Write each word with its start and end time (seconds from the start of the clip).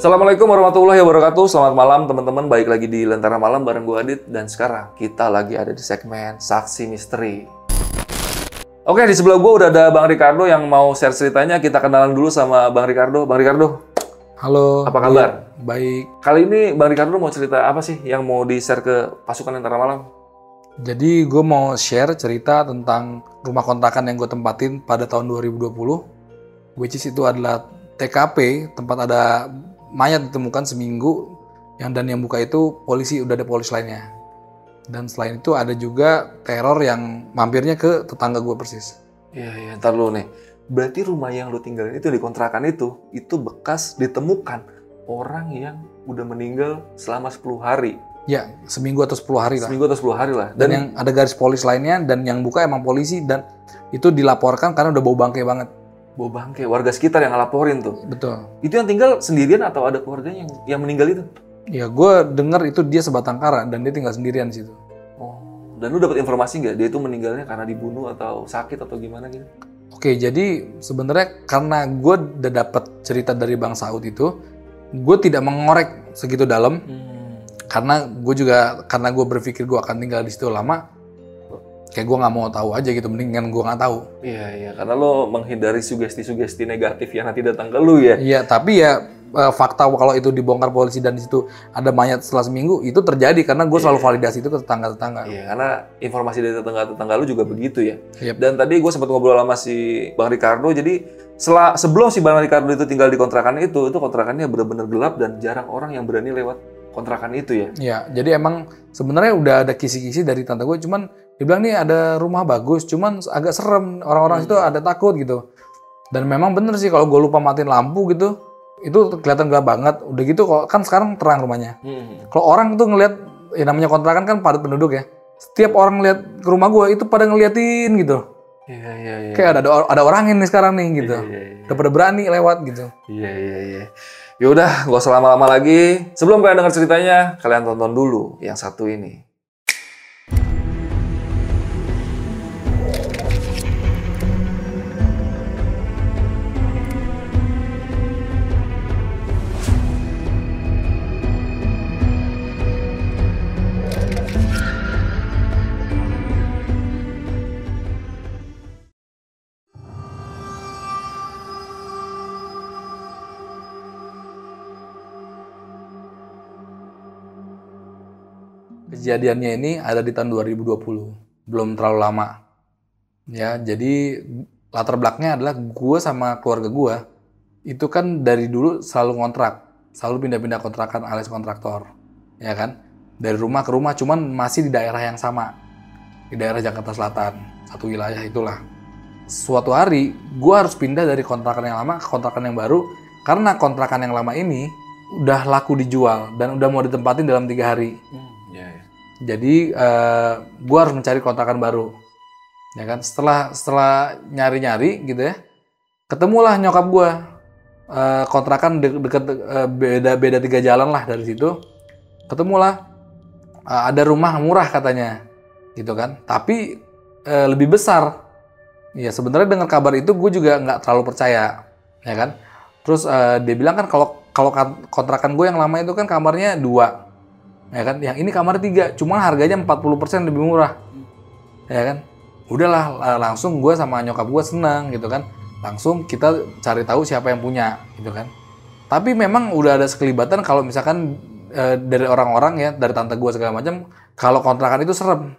Assalamualaikum 0.00 0.48
warahmatullahi 0.48 1.04
wabarakatuh 1.04 1.44
Selamat 1.44 1.76
malam 1.76 2.08
teman-teman 2.08 2.48
Baik 2.48 2.72
lagi 2.72 2.88
di 2.88 3.04
Lentera 3.04 3.36
Malam 3.36 3.68
bareng 3.68 3.84
gue 3.84 3.96
Adit 4.00 4.20
Dan 4.32 4.48
sekarang 4.48 4.96
kita 4.96 5.28
lagi 5.28 5.60
ada 5.60 5.76
di 5.76 5.82
segmen 5.84 6.40
Saksi 6.40 6.88
Misteri 6.88 7.44
Oke 8.88 9.04
di 9.04 9.12
sebelah 9.12 9.36
gue 9.36 9.52
udah 9.60 9.68
ada 9.68 9.92
Bang 9.92 10.08
Ricardo 10.08 10.48
yang 10.48 10.64
mau 10.72 10.96
share 10.96 11.12
ceritanya 11.12 11.60
Kita 11.60 11.84
kenalan 11.84 12.16
dulu 12.16 12.32
sama 12.32 12.72
Bang 12.72 12.88
Ricardo 12.88 13.28
Bang 13.28 13.44
Ricardo 13.44 13.92
Halo. 14.40 14.88
Apa 14.88 15.04
kabar? 15.04 15.28
Iya, 15.60 15.68
baik. 15.68 16.04
Kali 16.24 16.40
ini 16.48 16.60
Bang 16.72 16.96
Ricardo 16.96 17.20
mau 17.20 17.28
cerita 17.28 17.68
apa 17.68 17.84
sih 17.84 18.00
Yang 18.00 18.22
mau 18.24 18.40
di-share 18.48 18.80
ke 18.80 18.96
pasukan 19.28 19.52
Lentera 19.52 19.76
Malam? 19.76 20.08
Jadi 20.80 21.28
gue 21.28 21.44
mau 21.44 21.76
share 21.76 22.16
cerita 22.16 22.64
tentang 22.64 23.20
rumah 23.44 23.60
kontrakan 23.60 24.08
yang 24.08 24.16
gue 24.16 24.32
tempatin 24.32 24.80
pada 24.80 25.04
tahun 25.04 25.28
2020. 25.28 25.76
Which 26.80 26.96
is 26.96 27.04
itu 27.04 27.28
adalah 27.28 27.68
TKP, 28.00 28.72
tempat 28.72 28.96
ada 29.04 29.52
mayat 29.94 30.30
ditemukan 30.30 30.66
seminggu. 30.66 31.38
Yang 31.80 31.90
dan 31.96 32.06
yang 32.12 32.20
buka 32.20 32.36
itu 32.44 32.84
polisi, 32.84 33.24
udah 33.24 33.34
ada 33.40 33.46
polisi 33.48 33.72
lainnya. 33.72 34.12
Dan 34.84 35.08
selain 35.08 35.40
itu 35.40 35.56
ada 35.56 35.72
juga 35.72 36.36
teror 36.44 36.76
yang 36.84 37.32
mampirnya 37.32 37.78
ke 37.78 38.04
tetangga 38.04 38.44
gue 38.44 38.52
persis. 38.52 39.00
Iya, 39.32 39.52
iya, 39.56 39.72
ntar 39.80 39.96
lu 39.96 40.12
nih. 40.12 40.28
Berarti 40.70 41.06
rumah 41.06 41.32
yang 41.32 41.48
lu 41.48 41.62
tinggalin 41.62 41.96
itu 41.96 42.12
di 42.12 42.20
kontrakan 42.20 42.68
itu, 42.68 43.10
itu 43.16 43.40
bekas 43.40 43.96
ditemukan 43.96 44.66
orang 45.10 45.50
yang 45.50 45.76
udah 46.06 46.22
meninggal 46.22 46.84
selama 46.94 47.32
10 47.32 47.58
hari. 47.58 47.98
Ya, 48.28 48.52
seminggu 48.68 49.02
atau 49.02 49.16
10 49.16 49.40
hari 49.40 49.56
lah. 49.58 49.66
Seminggu 49.66 49.88
atau 49.90 49.98
10 49.98 50.14
hari 50.14 50.34
lah. 50.36 50.48
Dan, 50.54 50.68
yang 50.70 50.84
ada 50.94 51.10
garis 51.10 51.34
polis 51.34 51.64
lainnya 51.64 51.98
dan 52.04 52.22
yang 52.22 52.44
buka 52.44 52.62
emang 52.62 52.84
polisi 52.84 53.24
dan 53.24 53.42
itu 53.90 54.12
dilaporkan 54.12 54.76
karena 54.76 54.94
udah 54.94 55.02
bau 55.02 55.16
bangkai 55.16 55.42
banget. 55.42 55.68
Bau 56.20 56.28
bangke, 56.28 56.68
warga 56.68 56.92
sekitar 56.92 57.24
yang 57.24 57.32
ngelaporin 57.32 57.80
tuh. 57.80 58.04
Betul. 58.04 58.44
Itu 58.60 58.76
yang 58.76 58.84
tinggal 58.84 59.24
sendirian 59.24 59.64
atau 59.64 59.88
ada 59.88 60.04
keluarganya 60.04 60.44
yang, 60.44 60.50
yang 60.76 60.80
meninggal 60.84 61.08
itu? 61.08 61.22
Ya, 61.64 61.88
gue 61.88 62.12
denger 62.36 62.68
itu 62.68 62.84
dia 62.84 63.00
sebatang 63.00 63.40
kara 63.40 63.64
dan 63.64 63.80
dia 63.80 63.92
tinggal 63.94 64.12
sendirian 64.12 64.52
di 64.52 64.60
situ. 64.60 64.72
Oh. 65.16 65.40
Dan 65.80 65.96
lu 65.96 65.98
dapat 66.02 66.20
informasi 66.20 66.60
nggak 66.60 66.76
dia 66.76 66.86
itu 66.92 67.00
meninggalnya 67.00 67.48
karena 67.48 67.64
dibunuh 67.64 68.12
atau 68.12 68.44
sakit 68.44 68.84
atau 68.84 69.00
gimana 69.00 69.32
gitu? 69.32 69.48
Oke, 69.90 70.14
jadi 70.20 70.76
sebenarnya 70.78 71.48
karena 71.48 71.88
gue 71.88 72.14
udah 72.36 72.52
dapet 72.52 72.84
cerita 73.02 73.32
dari 73.32 73.56
Bang 73.56 73.72
Saud 73.72 74.04
itu, 74.04 74.38
gue 74.92 75.16
tidak 75.24 75.42
mengorek 75.42 76.12
segitu 76.12 76.44
dalam 76.44 76.84
karena 77.70 78.02
gue 78.06 78.34
juga 78.34 78.82
karena 78.90 79.14
gue 79.14 79.24
berpikir 79.24 79.62
gue 79.62 79.78
akan 79.78 79.96
tinggal 80.02 80.22
di 80.26 80.30
situ 80.34 80.50
lama, 80.50 80.90
kayak 81.90 82.06
gue 82.06 82.16
nggak 82.22 82.34
mau 82.34 82.46
tahu 82.48 82.72
aja 82.74 82.90
gitu, 82.94 83.10
mendingan 83.10 83.50
gue 83.50 83.62
nggak 83.62 83.80
tahu. 83.82 83.96
Iya, 84.22 84.46
iya. 84.56 84.70
Karena 84.78 84.94
lo 84.94 85.26
menghindari 85.26 85.82
sugesti-sugesti 85.82 86.64
negatif 86.64 87.10
yang 87.10 87.26
nanti 87.26 87.42
datang 87.42 87.68
ke 87.68 87.78
lu 87.82 87.98
ya. 87.98 88.14
Iya, 88.16 88.46
tapi 88.46 88.78
ya 88.78 89.10
eh, 89.30 89.52
fakta 89.54 89.90
kalau 89.90 90.14
itu 90.14 90.30
dibongkar 90.30 90.70
polisi 90.70 91.02
dan 91.02 91.18
di 91.18 91.22
situ 91.22 91.50
ada 91.74 91.90
mayat 91.90 92.22
setelah 92.22 92.46
seminggu 92.46 92.82
itu 92.86 92.98
terjadi 93.02 93.42
karena 93.42 93.66
gue 93.66 93.78
selalu 93.82 93.98
validasi 93.98 94.38
itu 94.38 94.48
ke 94.48 94.58
tetangga-tetangga. 94.62 95.26
Iya, 95.26 95.42
karena 95.50 95.68
informasi 95.98 96.38
dari 96.42 96.54
tetangga-tetangga 96.62 97.14
lu 97.18 97.26
juga 97.26 97.42
begitu 97.42 97.82
ya. 97.82 97.96
Yep. 98.22 98.36
Dan 98.38 98.52
tadi 98.54 98.74
gue 98.78 98.90
sempat 98.94 99.10
ngobrol 99.10 99.38
sama 99.38 99.58
si 99.58 100.08
Bang 100.14 100.30
Ricardo, 100.30 100.70
jadi 100.70 100.94
sela- 101.34 101.74
sebelum 101.74 102.14
si 102.14 102.22
Bang 102.22 102.38
Ricardo 102.38 102.70
itu 102.70 102.86
tinggal 102.86 103.10
di 103.10 103.18
kontrakan 103.18 103.58
itu, 103.58 103.90
itu 103.90 103.98
kontrakannya 103.98 104.46
benar-benar 104.46 104.86
gelap 104.86 105.18
dan 105.18 105.42
jarang 105.42 105.66
orang 105.66 105.94
yang 105.94 106.06
berani 106.06 106.30
lewat 106.30 106.58
kontrakan 106.90 107.34
itu 107.38 107.54
ya. 107.54 107.68
Iya, 107.78 107.98
jadi 108.10 108.38
emang 108.38 108.66
sebenarnya 108.90 109.32
udah 109.38 109.54
ada 109.62 109.72
kisi-kisi 109.78 110.26
dari 110.26 110.42
tante 110.42 110.66
gue, 110.66 110.74
cuman 110.82 111.06
dibilang 111.40 111.64
nih 111.64 111.72
ada 111.72 112.20
rumah 112.20 112.44
bagus, 112.44 112.84
cuman 112.84 113.24
agak 113.32 113.56
serem 113.56 114.04
orang-orang 114.04 114.44
situ 114.44 114.60
ada 114.60 114.76
takut 114.84 115.16
gitu. 115.16 115.56
Dan 116.12 116.28
memang 116.28 116.52
bener 116.52 116.76
sih 116.76 116.92
kalau 116.92 117.08
gue 117.08 117.16
lupa 117.16 117.40
matiin 117.40 117.72
lampu 117.72 118.12
gitu, 118.12 118.36
itu 118.84 119.16
kelihatan 119.24 119.48
gelap 119.48 119.64
banget. 119.64 120.04
Udah 120.04 120.22
gitu 120.28 120.44
kok 120.44 120.68
kan 120.68 120.84
sekarang 120.84 121.16
terang 121.16 121.40
rumahnya. 121.40 121.80
Kalau 122.28 122.44
orang 122.44 122.76
tuh 122.76 122.92
ngelihat, 122.92 123.14
ya 123.56 123.64
namanya 123.64 123.88
kontrakan 123.88 124.28
kan 124.28 124.44
padat 124.44 124.60
penduduk 124.60 125.00
ya. 125.00 125.08
Setiap 125.40 125.72
orang 125.80 126.04
ngeliat 126.04 126.18
ke 126.44 126.48
rumah 126.52 126.68
gue 126.68 126.92
itu 126.92 127.08
pada 127.08 127.24
ngeliatin 127.24 127.96
gitu. 127.96 128.36
Iya, 128.68 128.90
iya, 129.00 129.14
iya. 129.18 129.34
Kayak 129.34 129.64
ada 129.64 129.88
ada 129.88 130.02
orang 130.04 130.30
ini 130.30 130.44
sekarang 130.46 130.76
nih 130.76 131.02
gitu. 131.02 131.16
Iya, 131.26 131.40
iya. 131.40 131.64
Udah 131.66 131.76
pada 131.80 131.90
berani 131.90 132.24
lewat 132.28 132.56
gitu. 132.68 132.86
Iya, 133.08 133.30
iya, 133.34 133.58
iya. 133.64 133.84
Yaudah, 134.40 134.88
gak 134.88 135.00
usah 135.00 135.16
lama-lama 135.16 135.48
lagi. 135.48 136.12
Sebelum 136.16 136.40
kalian 136.40 136.64
dengar 136.64 136.72
ceritanya, 136.72 137.18
kalian 137.40 137.64
tonton 137.66 137.92
dulu 137.92 138.38
yang 138.40 138.54
satu 138.56 138.86
ini. 138.86 139.29
Kejadiannya 169.10 169.50
ini 169.58 169.72
ada 169.82 170.06
di 170.06 170.14
tahun 170.14 170.30
2020, 170.30 170.86
belum 171.50 171.74
terlalu 171.74 171.98
lama. 171.98 172.46
Ya, 173.26 173.58
jadi 173.58 174.22
latar 174.70 174.94
belakangnya 174.94 175.34
adalah 175.34 175.58
gue 175.58 175.98
sama 175.98 176.38
keluarga 176.38 176.70
gue 176.70 176.94
itu 177.66 177.90
kan 177.90 178.22
dari 178.22 178.46
dulu 178.46 178.86
selalu 178.86 179.18
ngontrak, 179.18 179.66
selalu 179.90 180.30
pindah-pindah 180.30 180.62
kontrakan 180.62 181.02
alias 181.10 181.26
kontraktor, 181.26 181.90
ya 182.38 182.54
kan? 182.54 182.78
Dari 183.18 183.34
rumah 183.34 183.66
ke 183.66 183.74
rumah, 183.74 183.98
cuman 183.98 184.30
masih 184.30 184.70
di 184.70 184.70
daerah 184.70 185.02
yang 185.02 185.18
sama, 185.18 185.58
di 186.30 186.38
daerah 186.38 186.62
Jakarta 186.62 186.94
Selatan, 186.94 187.66
satu 187.66 187.90
wilayah 187.90 188.22
itulah. 188.22 188.62
Suatu 189.26 189.74
hari, 189.74 190.14
gue 190.14 190.54
harus 190.54 190.78
pindah 190.78 191.02
dari 191.02 191.26
kontrakan 191.26 191.66
yang 191.66 191.82
lama 191.82 191.98
ke 191.98 192.06
kontrakan 192.06 192.46
yang 192.46 192.54
baru, 192.54 192.86
karena 193.26 193.58
kontrakan 193.58 194.06
yang 194.06 194.14
lama 194.14 194.38
ini 194.38 194.70
udah 195.18 195.50
laku 195.50 195.74
dijual 195.82 196.38
dan 196.38 196.54
udah 196.54 196.68
mau 196.70 196.86
ditempatin 196.86 197.26
dalam 197.26 197.50
tiga 197.50 197.74
hari. 197.74 197.98
Iya. 197.98 198.38
Jadi 199.20 199.68
eh 199.76 200.34
gue 200.40 200.78
harus 200.80 200.96
mencari 200.96 201.20
kontrakan 201.20 201.60
baru, 201.60 201.92
ya 202.76 202.84
kan? 202.88 203.04
Setelah 203.04 203.52
setelah 203.52 204.16
nyari-nyari 204.32 205.04
gitu 205.04 205.28
ya, 205.28 205.36
ketemulah 206.08 206.56
nyokap 206.56 206.86
gue 206.88 207.08
eh 207.90 208.24
kontrakan 208.32 208.80
de- 208.80 208.96
deket 208.96 209.24
eh, 209.28 209.68
beda 209.68 210.12
beda 210.16 210.38
tiga 210.40 210.64
jalan 210.64 210.88
lah 210.88 211.04
dari 211.04 211.28
situ. 211.28 211.60
Ketemulah 212.32 212.80
eh, 213.68 213.82
ada 213.92 214.02
rumah 214.08 214.40
murah 214.40 214.64
katanya, 214.72 215.20
gitu 215.76 215.92
kan? 215.92 216.16
Tapi 216.24 216.80
eh, 217.28 217.46
lebih 217.50 217.76
besar. 217.76 218.24
Ya 218.96 219.12
sebenarnya 219.14 219.46
dengar 219.46 219.68
kabar 219.70 219.94
itu 219.94 220.10
gue 220.16 220.30
juga 220.40 220.58
nggak 220.58 220.80
terlalu 220.82 221.12
percaya, 221.12 221.68
ya 222.02 222.14
kan? 222.16 222.40
Terus 222.88 223.04
eh, 223.04 223.36
dia 223.44 223.52
bilang 223.52 223.76
kan 223.76 223.86
kalau 223.86 224.16
kalau 224.32 224.48
kan- 224.48 224.88
kontrakan 224.88 225.36
gue 225.36 225.44
yang 225.44 225.60
lama 225.60 225.76
itu 225.82 225.92
kan 225.92 226.08
kamarnya 226.08 226.56
dua, 226.56 227.09
ya 227.70 227.82
kan? 227.86 227.96
Yang 228.02 228.16
ini 228.22 228.30
kamar 228.30 228.58
tiga 228.58 228.92
cuma 228.94 229.18
harganya 229.22 229.58
40% 229.58 230.28
lebih 230.28 230.42
murah. 230.42 230.78
Ya 231.70 231.82
kan? 231.86 231.96
Udahlah 232.50 232.84
la- 232.98 233.18
langsung 233.30 233.62
gue 233.62 233.72
sama 233.78 234.02
nyokap 234.02 234.26
gue 234.26 234.42
senang 234.42 234.90
gitu 234.90 235.06
kan. 235.06 235.26
Langsung 235.62 236.06
kita 236.06 236.46
cari 236.60 236.82
tahu 236.82 237.06
siapa 237.06 237.30
yang 237.30 237.40
punya 237.40 237.78
gitu 237.98 238.10
kan. 238.10 238.26
Tapi 238.90 239.14
memang 239.14 239.54
udah 239.54 239.78
ada 239.78 239.86
sekelibatan 239.86 240.42
kalau 240.42 240.66
misalkan 240.66 241.14
eh, 241.54 241.78
dari 241.78 242.06
orang-orang 242.06 242.54
ya 242.58 242.70
dari 242.74 242.90
tante 242.94 243.14
gue 243.14 243.30
segala 243.30 243.62
macam 243.62 243.86
kalau 244.18 244.42
kontrakan 244.42 244.82
itu 244.82 244.94
serem 244.94 245.34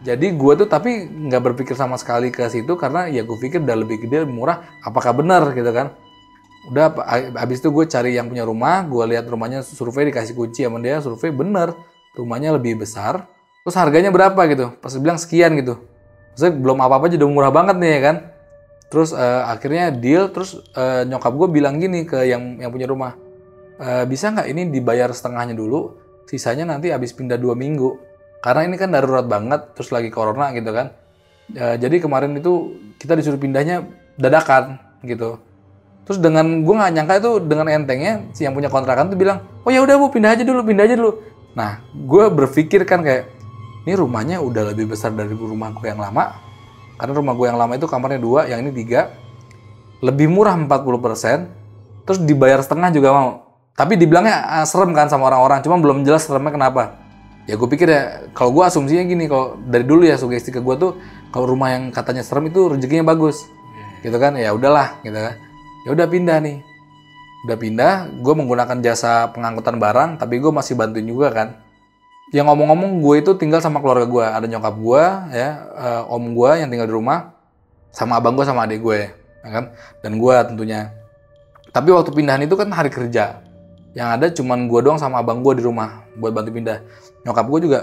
Jadi 0.00 0.32
gue 0.32 0.52
tuh 0.64 0.68
tapi 0.68 1.04
nggak 1.04 1.42
berpikir 1.52 1.76
sama 1.76 2.00
sekali 2.00 2.32
ke 2.32 2.48
situ 2.48 2.72
karena 2.80 3.04
ya 3.12 3.20
gue 3.20 3.36
pikir 3.36 3.60
udah 3.60 3.76
lebih 3.76 4.08
gede, 4.08 4.24
lebih 4.24 4.32
murah. 4.32 4.64
Apakah 4.80 5.12
benar 5.12 5.52
gitu 5.52 5.68
kan? 5.68 5.92
Udah 6.72 6.92
habis 7.36 7.60
itu 7.60 7.68
gue 7.68 7.84
cari 7.88 8.16
yang 8.16 8.28
punya 8.28 8.44
rumah, 8.48 8.84
gue 8.84 9.04
lihat 9.12 9.28
rumahnya 9.28 9.60
survei 9.60 10.08
dikasih 10.08 10.32
kunci 10.36 10.64
sama 10.64 10.80
dia, 10.80 11.00
survei 11.04 11.28
bener 11.32 11.76
rumahnya 12.16 12.56
lebih 12.56 12.80
besar. 12.80 13.28
Terus 13.64 13.76
harganya 13.76 14.08
berapa 14.08 14.40
gitu? 14.48 14.72
Pas 14.80 14.92
bilang 14.96 15.20
sekian 15.20 15.52
gitu. 15.60 15.76
Maksudnya 16.32 16.52
belum 16.56 16.78
apa-apa 16.80 17.12
aja 17.12 17.16
udah 17.20 17.28
murah 17.28 17.52
banget 17.52 17.76
nih 17.76 17.92
ya 17.96 18.02
kan. 18.02 18.16
terus 18.90 19.14
eh, 19.14 19.42
akhirnya 19.46 19.94
deal 19.94 20.34
terus 20.34 20.58
eh, 20.74 21.06
nyokap 21.06 21.30
gue 21.38 21.48
bilang 21.54 21.78
gini 21.78 22.02
ke 22.02 22.26
yang 22.26 22.58
yang 22.58 22.74
punya 22.74 22.90
rumah 22.90 23.14
"Eh, 23.78 24.04
bisa 24.10 24.34
nggak 24.34 24.50
ini 24.50 24.66
dibayar 24.66 25.14
setengahnya 25.14 25.54
dulu 25.54 25.94
sisanya 26.26 26.66
nanti 26.66 26.90
habis 26.90 27.14
pindah 27.14 27.38
dua 27.38 27.54
minggu 27.54 28.09
karena 28.40 28.64
ini 28.64 28.76
kan 28.80 28.88
darurat 28.88 29.28
banget 29.28 29.76
terus 29.76 29.92
lagi 29.92 30.08
corona 30.08 30.48
gitu 30.56 30.72
kan. 30.72 30.96
Eh, 31.52 31.76
jadi 31.76 32.00
kemarin 32.00 32.32
itu 32.40 32.80
kita 32.96 33.12
disuruh 33.12 33.36
pindahnya 33.36 33.84
dadakan 34.16 34.80
gitu. 35.04 35.36
Terus 36.08 36.18
dengan 36.18 36.64
gue 36.64 36.74
nggak 36.74 36.92
nyangka 36.96 37.14
itu 37.20 37.30
dengan 37.44 37.66
entengnya 37.68 38.24
si 38.32 38.48
yang 38.48 38.56
punya 38.56 38.72
kontrakan 38.72 39.12
tuh 39.12 39.18
bilang 39.20 39.44
oh 39.62 39.70
ya 39.70 39.84
udah 39.84 39.94
bu 40.00 40.10
pindah 40.10 40.34
aja 40.34 40.42
dulu 40.42 40.64
pindah 40.64 40.84
aja 40.88 40.96
dulu. 40.96 41.20
Nah 41.52 41.84
gue 41.92 42.24
berpikir 42.32 42.88
kan 42.88 43.04
kayak 43.04 43.28
ini 43.84 43.92
rumahnya 43.92 44.40
udah 44.40 44.72
lebih 44.72 44.88
besar 44.88 45.12
dari 45.12 45.36
rumah 45.36 45.70
gue 45.76 45.86
yang 45.86 46.00
lama. 46.00 46.32
Karena 46.96 47.12
rumah 47.16 47.32
gue 47.36 47.46
yang 47.48 47.60
lama 47.60 47.72
itu 47.76 47.84
kamarnya 47.88 48.20
dua 48.20 48.48
yang 48.48 48.64
ini 48.64 48.72
tiga. 48.72 49.12
Lebih 50.00 50.32
murah 50.32 50.56
40% 50.56 52.08
terus 52.08 52.18
dibayar 52.24 52.64
setengah 52.64 52.88
juga 52.88 53.12
mau. 53.12 53.30
Tapi 53.76 54.00
dibilangnya 54.00 54.60
ah, 54.60 54.64
serem 54.64 54.96
kan 54.96 55.12
sama 55.12 55.28
orang-orang 55.28 55.60
cuma 55.60 55.76
belum 55.76 56.04
jelas 56.04 56.24
seremnya 56.24 56.52
kenapa 56.56 56.99
ya 57.50 57.58
gue 57.58 57.66
pikir 57.66 57.88
ya 57.90 58.30
kalau 58.30 58.54
gue 58.54 58.62
asumsinya 58.62 59.02
gini 59.02 59.26
kalau 59.26 59.58
dari 59.66 59.82
dulu 59.82 60.06
ya 60.06 60.14
sugesti 60.14 60.54
ke 60.54 60.62
gue 60.62 60.74
tuh 60.78 60.94
kalau 61.34 61.50
rumah 61.50 61.74
yang 61.74 61.90
katanya 61.90 62.22
serem 62.22 62.46
itu 62.46 62.70
rezekinya 62.70 63.02
bagus. 63.10 63.50
Gitu 64.06 64.14
kan? 64.22 64.38
Ya 64.38 64.54
udahlah 64.54 65.02
gitu 65.02 65.18
kan. 65.18 65.34
Ya 65.82 65.88
udah 65.90 66.06
pindah 66.06 66.38
nih. 66.38 66.62
Udah 67.50 67.56
pindah 67.58 67.92
gue 68.22 68.34
menggunakan 68.38 68.78
jasa 68.78 69.34
pengangkutan 69.34 69.82
barang 69.82 70.22
tapi 70.22 70.38
gue 70.38 70.52
masih 70.54 70.78
bantuin 70.78 71.02
juga 71.02 71.34
kan. 71.34 71.58
Yang 72.30 72.54
ngomong-ngomong 72.54 73.02
gue 73.02 73.14
itu 73.18 73.34
tinggal 73.34 73.58
sama 73.58 73.82
keluarga 73.82 74.06
gue 74.06 74.22
ada 74.22 74.46
nyokap 74.46 74.74
gue 74.78 75.04
ya 75.34 75.50
eh, 75.74 76.02
om 76.06 76.22
gue 76.30 76.50
yang 76.62 76.70
tinggal 76.70 76.86
di 76.86 76.94
rumah 76.94 77.34
sama 77.90 78.22
abang 78.22 78.38
gue 78.38 78.46
sama 78.46 78.70
adik 78.70 78.78
gue 78.78 79.10
ya 79.42 79.50
kan? 79.50 79.74
Dan 80.06 80.22
gue 80.22 80.34
tentunya. 80.46 80.94
Tapi 81.74 81.90
waktu 81.90 82.14
pindahan 82.14 82.46
itu 82.46 82.54
kan 82.54 82.70
hari 82.70 82.94
kerja. 82.94 83.42
Yang 83.90 84.08
ada 84.14 84.26
cuman 84.30 84.70
gue 84.70 84.80
doang 84.86 85.02
sama 85.02 85.18
abang 85.18 85.42
gue 85.42 85.58
di 85.58 85.66
rumah 85.66 86.06
buat 86.14 86.30
bantu 86.30 86.54
pindah 86.54 86.78
nyokap 87.26 87.46
gue 87.46 87.60
juga 87.68 87.80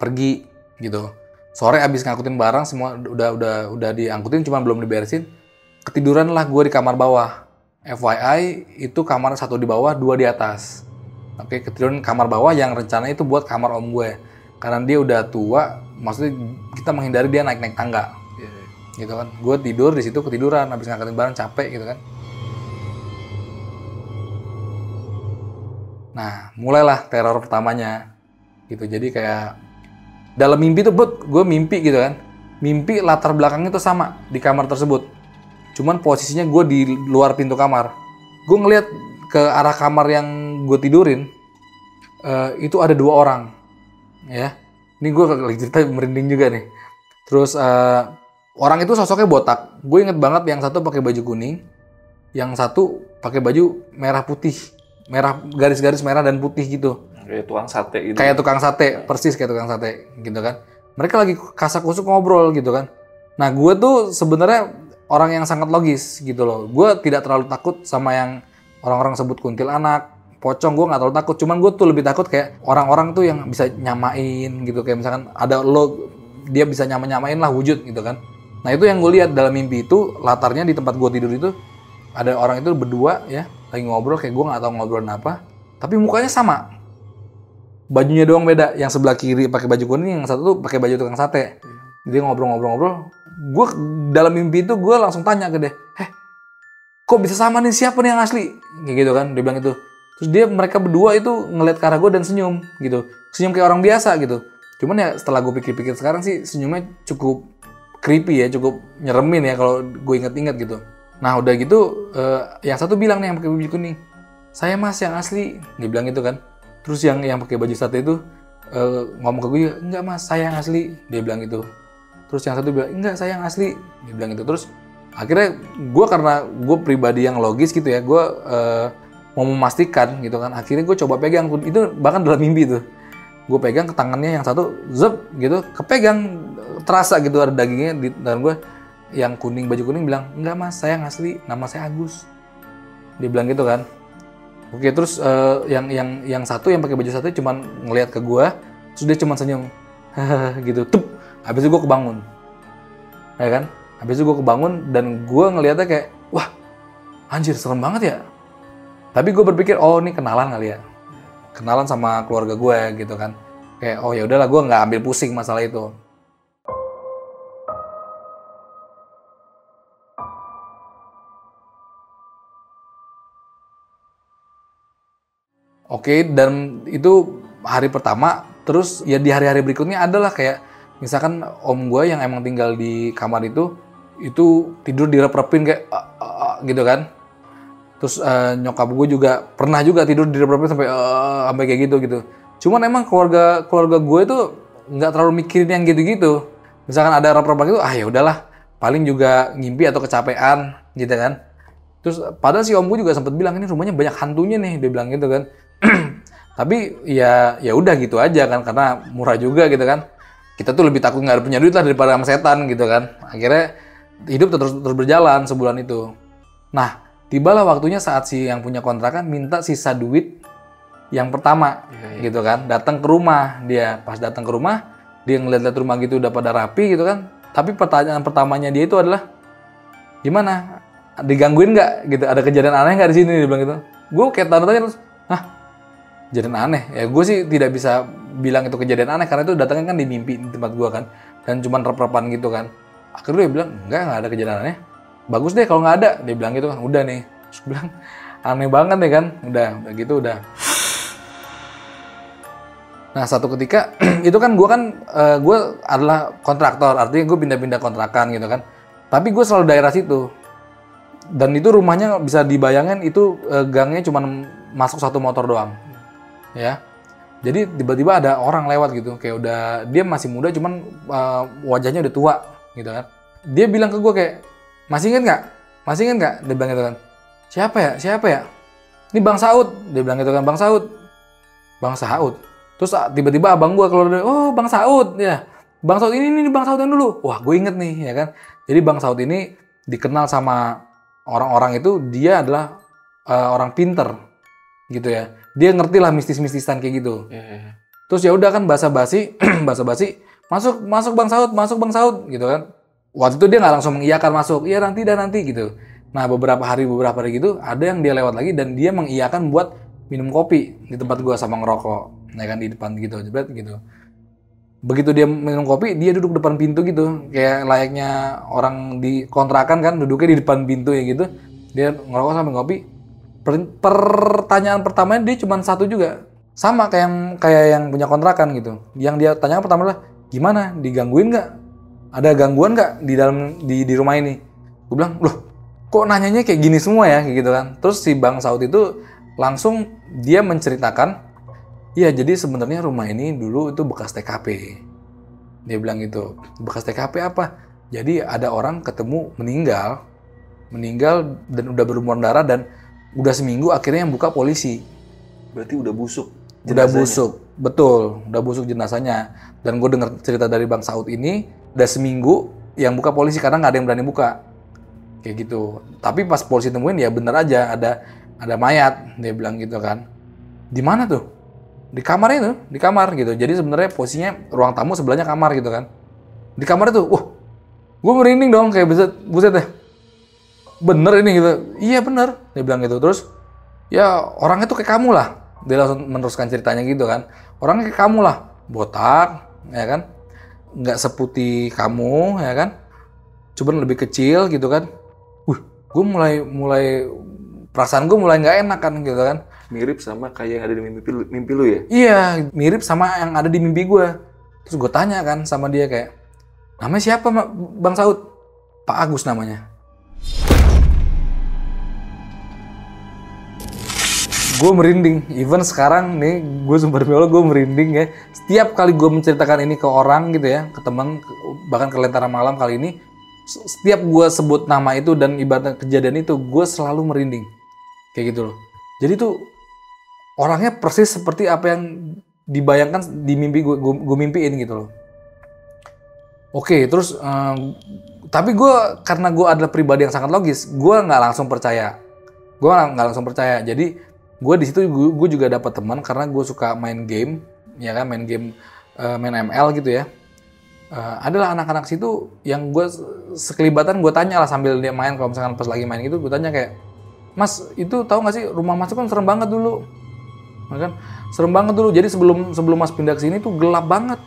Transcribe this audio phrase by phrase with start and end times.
[0.00, 0.42] pergi
[0.82, 1.10] gitu.
[1.52, 5.28] Sore abis ngangkutin barang semua udah udah udah diangkutin cuman belum diberesin
[5.84, 7.44] ketiduran lah gue di kamar bawah.
[7.82, 10.86] FYI itu kamar satu di bawah dua di atas.
[11.36, 14.16] Oke ketiduran kamar bawah yang rencana itu buat kamar om gue.
[14.62, 16.34] Karena dia udah tua maksudnya
[16.78, 18.14] kita menghindari dia naik naik tangga
[18.96, 19.28] gitu kan.
[19.40, 21.98] Gue tidur di situ ketiduran habis ngangkatin barang capek gitu kan.
[26.12, 28.11] Nah mulailah teror pertamanya
[28.72, 28.84] gitu.
[28.88, 29.56] Jadi kayak
[30.34, 32.16] dalam mimpi tuh but gue mimpi gitu kan.
[32.62, 35.04] Mimpi latar belakangnya tuh sama di kamar tersebut.
[35.74, 37.90] Cuman posisinya gue di luar pintu kamar.
[38.46, 38.86] Gue ngeliat
[39.32, 40.26] ke arah kamar yang
[40.68, 41.26] gue tidurin
[42.22, 43.42] eh, itu ada dua orang
[44.30, 44.54] ya.
[45.02, 46.64] Ini gue lagi cerita merinding juga nih.
[47.26, 48.02] Terus eh,
[48.56, 49.82] orang itu sosoknya botak.
[49.82, 51.72] Gue inget banget yang satu pakai baju kuning
[52.32, 54.56] yang satu pakai baju merah putih
[55.08, 58.16] merah garis-garis merah dan putih gitu Kayak tukang sate gitu.
[58.18, 60.62] kayak tukang sate persis kayak tukang sate gitu kan.
[60.98, 62.90] Mereka lagi kasak kusuk ngobrol gitu kan.
[63.40, 64.74] Nah gue tuh sebenarnya
[65.08, 66.68] orang yang sangat logis gitu loh.
[66.68, 68.30] Gue tidak terlalu takut sama yang
[68.84, 71.36] orang-orang sebut kuntilanak pocong gue nggak terlalu takut.
[71.38, 74.82] Cuman gue tuh lebih takut kayak orang-orang tuh yang bisa nyamain gitu.
[74.82, 76.10] Kayak misalkan ada lo
[76.50, 78.18] dia bisa nyama nyamain lah wujud gitu kan.
[78.66, 81.50] Nah itu yang gue lihat dalam mimpi itu latarnya di tempat gue tidur itu
[82.12, 85.40] ada orang itu berdua ya lagi ngobrol kayak gue nggak tahu ngobrolin apa.
[85.78, 86.81] Tapi mukanya sama
[87.92, 91.18] bajunya doang beda yang sebelah kiri pakai baju kuning yang satu tuh pakai baju tukang
[91.20, 91.60] sate.
[92.08, 93.12] Dia ngobrol-ngobrol-ngobrol.
[93.52, 93.66] Gue
[94.16, 96.08] dalam mimpi itu gue langsung tanya ke dia eh
[97.04, 97.70] kok bisa sama nih?
[97.70, 98.56] Siapa nih yang asli?
[98.88, 99.76] Kayak gitu kan dia bilang itu
[100.20, 103.12] terus dia mereka berdua itu ngeliat ke arah gue dan senyum gitu.
[103.36, 104.40] Senyum kayak orang biasa gitu.
[104.80, 107.44] Cuman ya setelah gue pikir-pikir sekarang sih senyumnya cukup
[108.02, 110.80] creepy ya cukup nyeremin ya kalau gue inget-inget gitu.
[111.20, 113.96] Nah udah gitu eh, yang satu bilang nih yang pakai baju kuning
[114.52, 115.60] saya mas yang asli.
[115.76, 116.40] Dia bilang gitu kan
[116.82, 118.18] terus yang yang pakai baju sate itu
[118.74, 120.98] eh, ngomong ke gue enggak mas saya yang asli.
[121.08, 121.62] Dia bilang gitu.
[122.30, 123.78] Terus yang satu bilang enggak saya yang asli.
[124.06, 124.42] Dia bilang gitu.
[124.42, 124.62] Terus
[125.12, 128.86] akhirnya gue karena gue pribadi yang logis gitu ya gue eh,
[129.32, 131.46] mau memastikan gitu kan akhirnya gue coba pegang.
[131.62, 132.82] Itu bahkan dalam mimpi tuh.
[133.46, 136.50] Gue pegang ke tangannya yang satu zep gitu kepegang.
[136.82, 138.54] Terasa gitu ada dagingnya di tangan gue.
[139.12, 141.38] Yang kuning baju kuning bilang enggak mas saya yang asli.
[141.46, 142.26] Nama saya Agus.
[143.20, 143.84] Dia bilang gitu kan
[144.72, 148.56] Oke, terus eh, yang yang yang satu yang pakai baju sate cuman ngelihat ke gua,
[148.96, 149.62] terus dia cuman senyum.
[150.68, 150.88] gitu.
[150.88, 151.04] Tup.
[151.44, 152.16] Habis itu gua kebangun.
[153.36, 153.62] Ya kan?
[154.00, 156.48] Habis itu gua kebangun dan gua ngelihatnya kayak, wah,
[157.28, 158.16] anjir serem banget ya.
[159.12, 160.80] Tapi gue berpikir, oh ini kenalan kali ya.
[161.52, 163.36] Kenalan sama keluarga gue gitu kan.
[163.76, 165.92] Kayak, oh ya udahlah gua nggak ambil pusing masalah itu.
[175.92, 180.64] Oke, dan itu hari pertama, terus ya di hari-hari berikutnya adalah kayak
[181.04, 183.76] misalkan om gue yang emang tinggal di kamar itu,
[184.24, 187.12] itu tidur direp-repin kayak "Ah, ah, ah," gitu kan.
[188.00, 192.18] Terus eh, nyokap gue juga pernah juga tidur direp-repin sampai "Ah," sampai kayak gitu gitu.
[192.64, 194.38] Cuman emang keluarga keluarga gue itu
[194.96, 196.48] nggak terlalu mikirin yang gitu-gitu.
[196.88, 198.48] Misalkan ada rep-rep gitu, ah ya udahlah,
[198.80, 201.44] paling juga ngimpi atau kecapean gitu kan.
[202.00, 205.12] Terus padahal si om gue juga sempat bilang ini rumahnya banyak hantunya nih, dia bilang
[205.12, 205.52] gitu kan.
[206.58, 210.06] Tapi ya ya udah gitu aja kan karena murah juga gitu kan.
[210.56, 213.18] Kita tuh lebih takut nggak punya duit lah daripada sama setan gitu kan.
[213.26, 213.74] Akhirnya
[214.28, 216.14] hidup terus terus berjalan sebulan itu.
[216.72, 220.38] Nah, tibalah waktunya saat si yang punya kontrakan minta sisa duit
[221.10, 221.88] yang pertama
[222.20, 222.68] gitu kan.
[222.68, 226.94] Datang ke rumah dia, pas datang ke rumah dia ngeliat-liat rumah gitu udah pada rapi
[226.94, 227.32] gitu kan.
[227.52, 229.28] Tapi pertanyaan pertamanya dia itu adalah
[230.22, 230.80] gimana
[231.20, 233.76] digangguin nggak gitu ada kejadian aneh nggak di sini dia bilang gitu
[234.12, 234.96] gue kayak tanda tanya terus
[236.32, 236.82] kejadian aneh.
[236.96, 238.08] Ya gue sih tidak bisa
[238.40, 241.04] bilang itu kejadian aneh karena itu datangnya kan di mimpi di tempat gue kan.
[241.44, 242.72] Dan cuma rep-repan gitu kan.
[243.12, 244.76] Akhirnya dia bilang enggak nggak ada kejadian aneh.
[245.28, 246.10] Bagus deh kalau nggak ada.
[246.24, 247.20] Dia bilang gitu kan udah nih.
[247.52, 247.88] Terus gue bilang
[248.40, 249.24] aneh banget nih kan.
[249.44, 250.36] Udah udah gitu udah.
[253.12, 253.92] Nah satu ketika
[254.28, 254.80] itu kan gue kan
[255.12, 256.96] uh, gue adalah kontraktor.
[256.96, 258.64] Artinya gue pindah-pindah kontrakan gitu kan.
[259.12, 260.32] Tapi gue selalu daerah situ.
[261.28, 264.24] Dan itu rumahnya bisa dibayangin itu uh, gangnya cuma
[264.72, 265.76] masuk satu motor doang
[266.56, 266.80] ya.
[267.42, 269.58] Jadi tiba-tiba ada orang lewat gitu kayak udah
[269.90, 270.78] dia masih muda cuman
[271.10, 272.34] uh, wajahnya udah tua
[272.78, 273.04] gitu kan.
[273.50, 274.32] Dia bilang ke gue kayak
[274.86, 275.40] masih inget nggak?
[275.82, 276.34] Masih inget nggak?
[276.46, 276.94] Dia bilang gitu kan.
[277.50, 277.92] Siapa ya?
[277.98, 278.40] Siapa ya?
[279.10, 279.74] Ini Bang Saud.
[279.90, 280.86] Dia bilang gitu kan Bang Saud.
[281.82, 282.38] Bang Saud
[282.82, 285.46] Terus ah, tiba-tiba abang gue keluar dari, oh Bang Saud ya.
[285.82, 287.22] Bang Saud ini, ini Bang Saud yang dulu.
[287.22, 288.28] Wah gue inget nih ya kan.
[288.66, 289.54] Jadi Bang Saud ini
[289.86, 290.82] dikenal sama
[291.26, 292.82] orang-orang itu dia adalah
[293.26, 294.18] uh, orang pinter
[294.90, 295.30] gitu ya.
[295.58, 297.28] Dia ngerti lah mistis-mistisan kayak gitu.
[297.28, 297.44] Yeah.
[297.44, 297.70] Iya.
[298.08, 300.20] Terus ya udah kan bahasa basi, bahasa basi,
[300.52, 302.72] masuk masuk Bang Saud, masuk Bang Saud gitu kan.
[303.12, 305.76] Waktu itu dia nggak langsung mengiyakan masuk, iya nanti dan nanti gitu.
[306.12, 309.76] Nah beberapa hari beberapa hari gitu ada yang dia lewat lagi dan dia mengiyakan buat
[310.12, 313.80] minum kopi di tempat gua sama ngerokok ya kan di depan gitu jebret gitu
[314.82, 319.94] begitu dia minum kopi dia duduk depan pintu gitu kayak layaknya orang di kontrakan kan
[319.96, 321.24] duduknya di depan pintu ya gitu
[321.72, 322.84] dia ngerokok sambil ngopi
[323.42, 326.26] per pertanyaan pertamanya dia cuma satu juga.
[326.52, 328.72] Sama kayak yang kayak yang punya kontrakan gitu.
[328.96, 329.98] Yang dia tanya pertama adalah
[330.30, 330.72] gimana?
[330.78, 331.48] Digangguin nggak?
[332.12, 334.36] Ada gangguan nggak di dalam di di rumah ini?
[334.88, 335.48] Gue bilang loh
[335.92, 337.24] kok nanyanya kayak gini semua ya?
[337.24, 337.66] Kayak gitu kan.
[337.80, 339.00] Terus si bang Saud itu
[339.40, 339.88] langsung
[340.20, 341.32] dia menceritakan
[341.92, 344.80] Iya, jadi sebenarnya rumah ini dulu itu bekas TKP.
[345.68, 346.40] Dia bilang gitu.
[346.56, 347.60] Bekas TKP apa?
[347.92, 350.00] Jadi ada orang ketemu meninggal,
[350.72, 352.64] meninggal dan udah berumuran darah dan
[353.16, 354.84] udah seminggu akhirnya yang buka polisi.
[355.52, 356.28] Berarti udah busuk.
[356.62, 356.78] Jenazahnya.
[356.78, 358.00] Udah busuk, betul,
[358.30, 359.34] udah busuk jenazahnya.
[359.60, 363.70] Dan gue dengar cerita dari Bang Saud ini, udah seminggu yang buka polisi karena nggak
[363.74, 364.42] ada yang berani buka.
[365.26, 365.82] Kayak gitu.
[365.98, 368.02] Tapi pas polisi temuin ya bener aja ada
[368.38, 370.06] ada mayat, dia bilang gitu kan.
[370.72, 371.42] Di mana tuh?
[371.92, 373.36] di kamar itu, di kamar gitu.
[373.36, 375.84] Jadi sebenarnya posisinya ruang tamu sebelahnya kamar gitu kan.
[376.56, 377.36] Di kamar itu, wah,
[378.00, 379.66] gue merinding dong kayak buset, buset deh.
[380.82, 381.50] Bener ini gitu.
[381.78, 382.98] Iya bener, dia bilang gitu.
[382.98, 383.30] Terus,
[383.88, 385.38] ya orangnya tuh kayak kamu lah.
[385.62, 387.30] Dia langsung meneruskan ceritanya gitu kan.
[387.62, 390.00] Orangnya kayak kamu lah, botak, ya kan.
[390.74, 392.68] Nggak seputih kamu, ya kan.
[393.54, 394.90] Cuman lebih kecil gitu kan.
[395.46, 397.06] Wih, gue mulai mulai
[397.70, 401.10] perasaan gue mulai nggak enak kan gitu kan mirip sama kayak yang ada di mimpi,
[401.32, 401.80] mimpi lu ya?
[401.88, 402.20] Iya,
[402.52, 404.06] mirip sama yang ada di mimpi gue.
[404.68, 406.12] Terus gue tanya kan sama dia kayak,
[406.78, 407.26] namanya siapa
[407.80, 408.28] Bang Saud?
[408.84, 409.71] Pak Agus namanya.
[414.62, 418.04] Gue merinding, even sekarang nih gue sumber biolo gue merinding ya.
[418.30, 421.18] Setiap kali gue menceritakan ini ke orang gitu ya, ke teman,
[421.66, 423.02] bahkan ke lentera malam kali ini,
[423.42, 427.44] setiap gue sebut nama itu dan ibarat kejadian itu, gue selalu merinding.
[428.14, 428.56] Kayak gitu loh.
[429.02, 429.42] Jadi tuh
[430.38, 431.82] orangnya persis seperti apa yang
[432.48, 434.88] dibayangkan di mimpi gue gue mimpiin gitu loh
[436.56, 437.76] oke terus um,
[438.32, 438.74] tapi gue
[439.06, 442.02] karena gue adalah pribadi yang sangat logis gue nggak langsung percaya
[442.58, 443.98] gue nggak langsung percaya jadi
[444.42, 447.46] gue di situ gue juga dapat teman karena gue suka main game
[447.78, 448.10] ya kan?
[448.10, 448.58] Main game
[448.98, 450.04] uh, main ML gitu ya.
[450.92, 452.84] Uh, adalah anak-anak situ yang gue
[453.32, 455.14] sekelibatan gue tanya lah sambil dia main.
[455.14, 456.74] Kalau misalkan pas lagi main gitu gue tanya kayak
[457.32, 459.86] mas itu tahu nggak sih rumah mas itu kan serem banget dulu.
[460.74, 460.92] Ya kan?
[461.32, 461.88] Serem banget dulu.
[461.94, 464.18] Jadi sebelum sebelum mas pindah ke sini tuh gelap banget.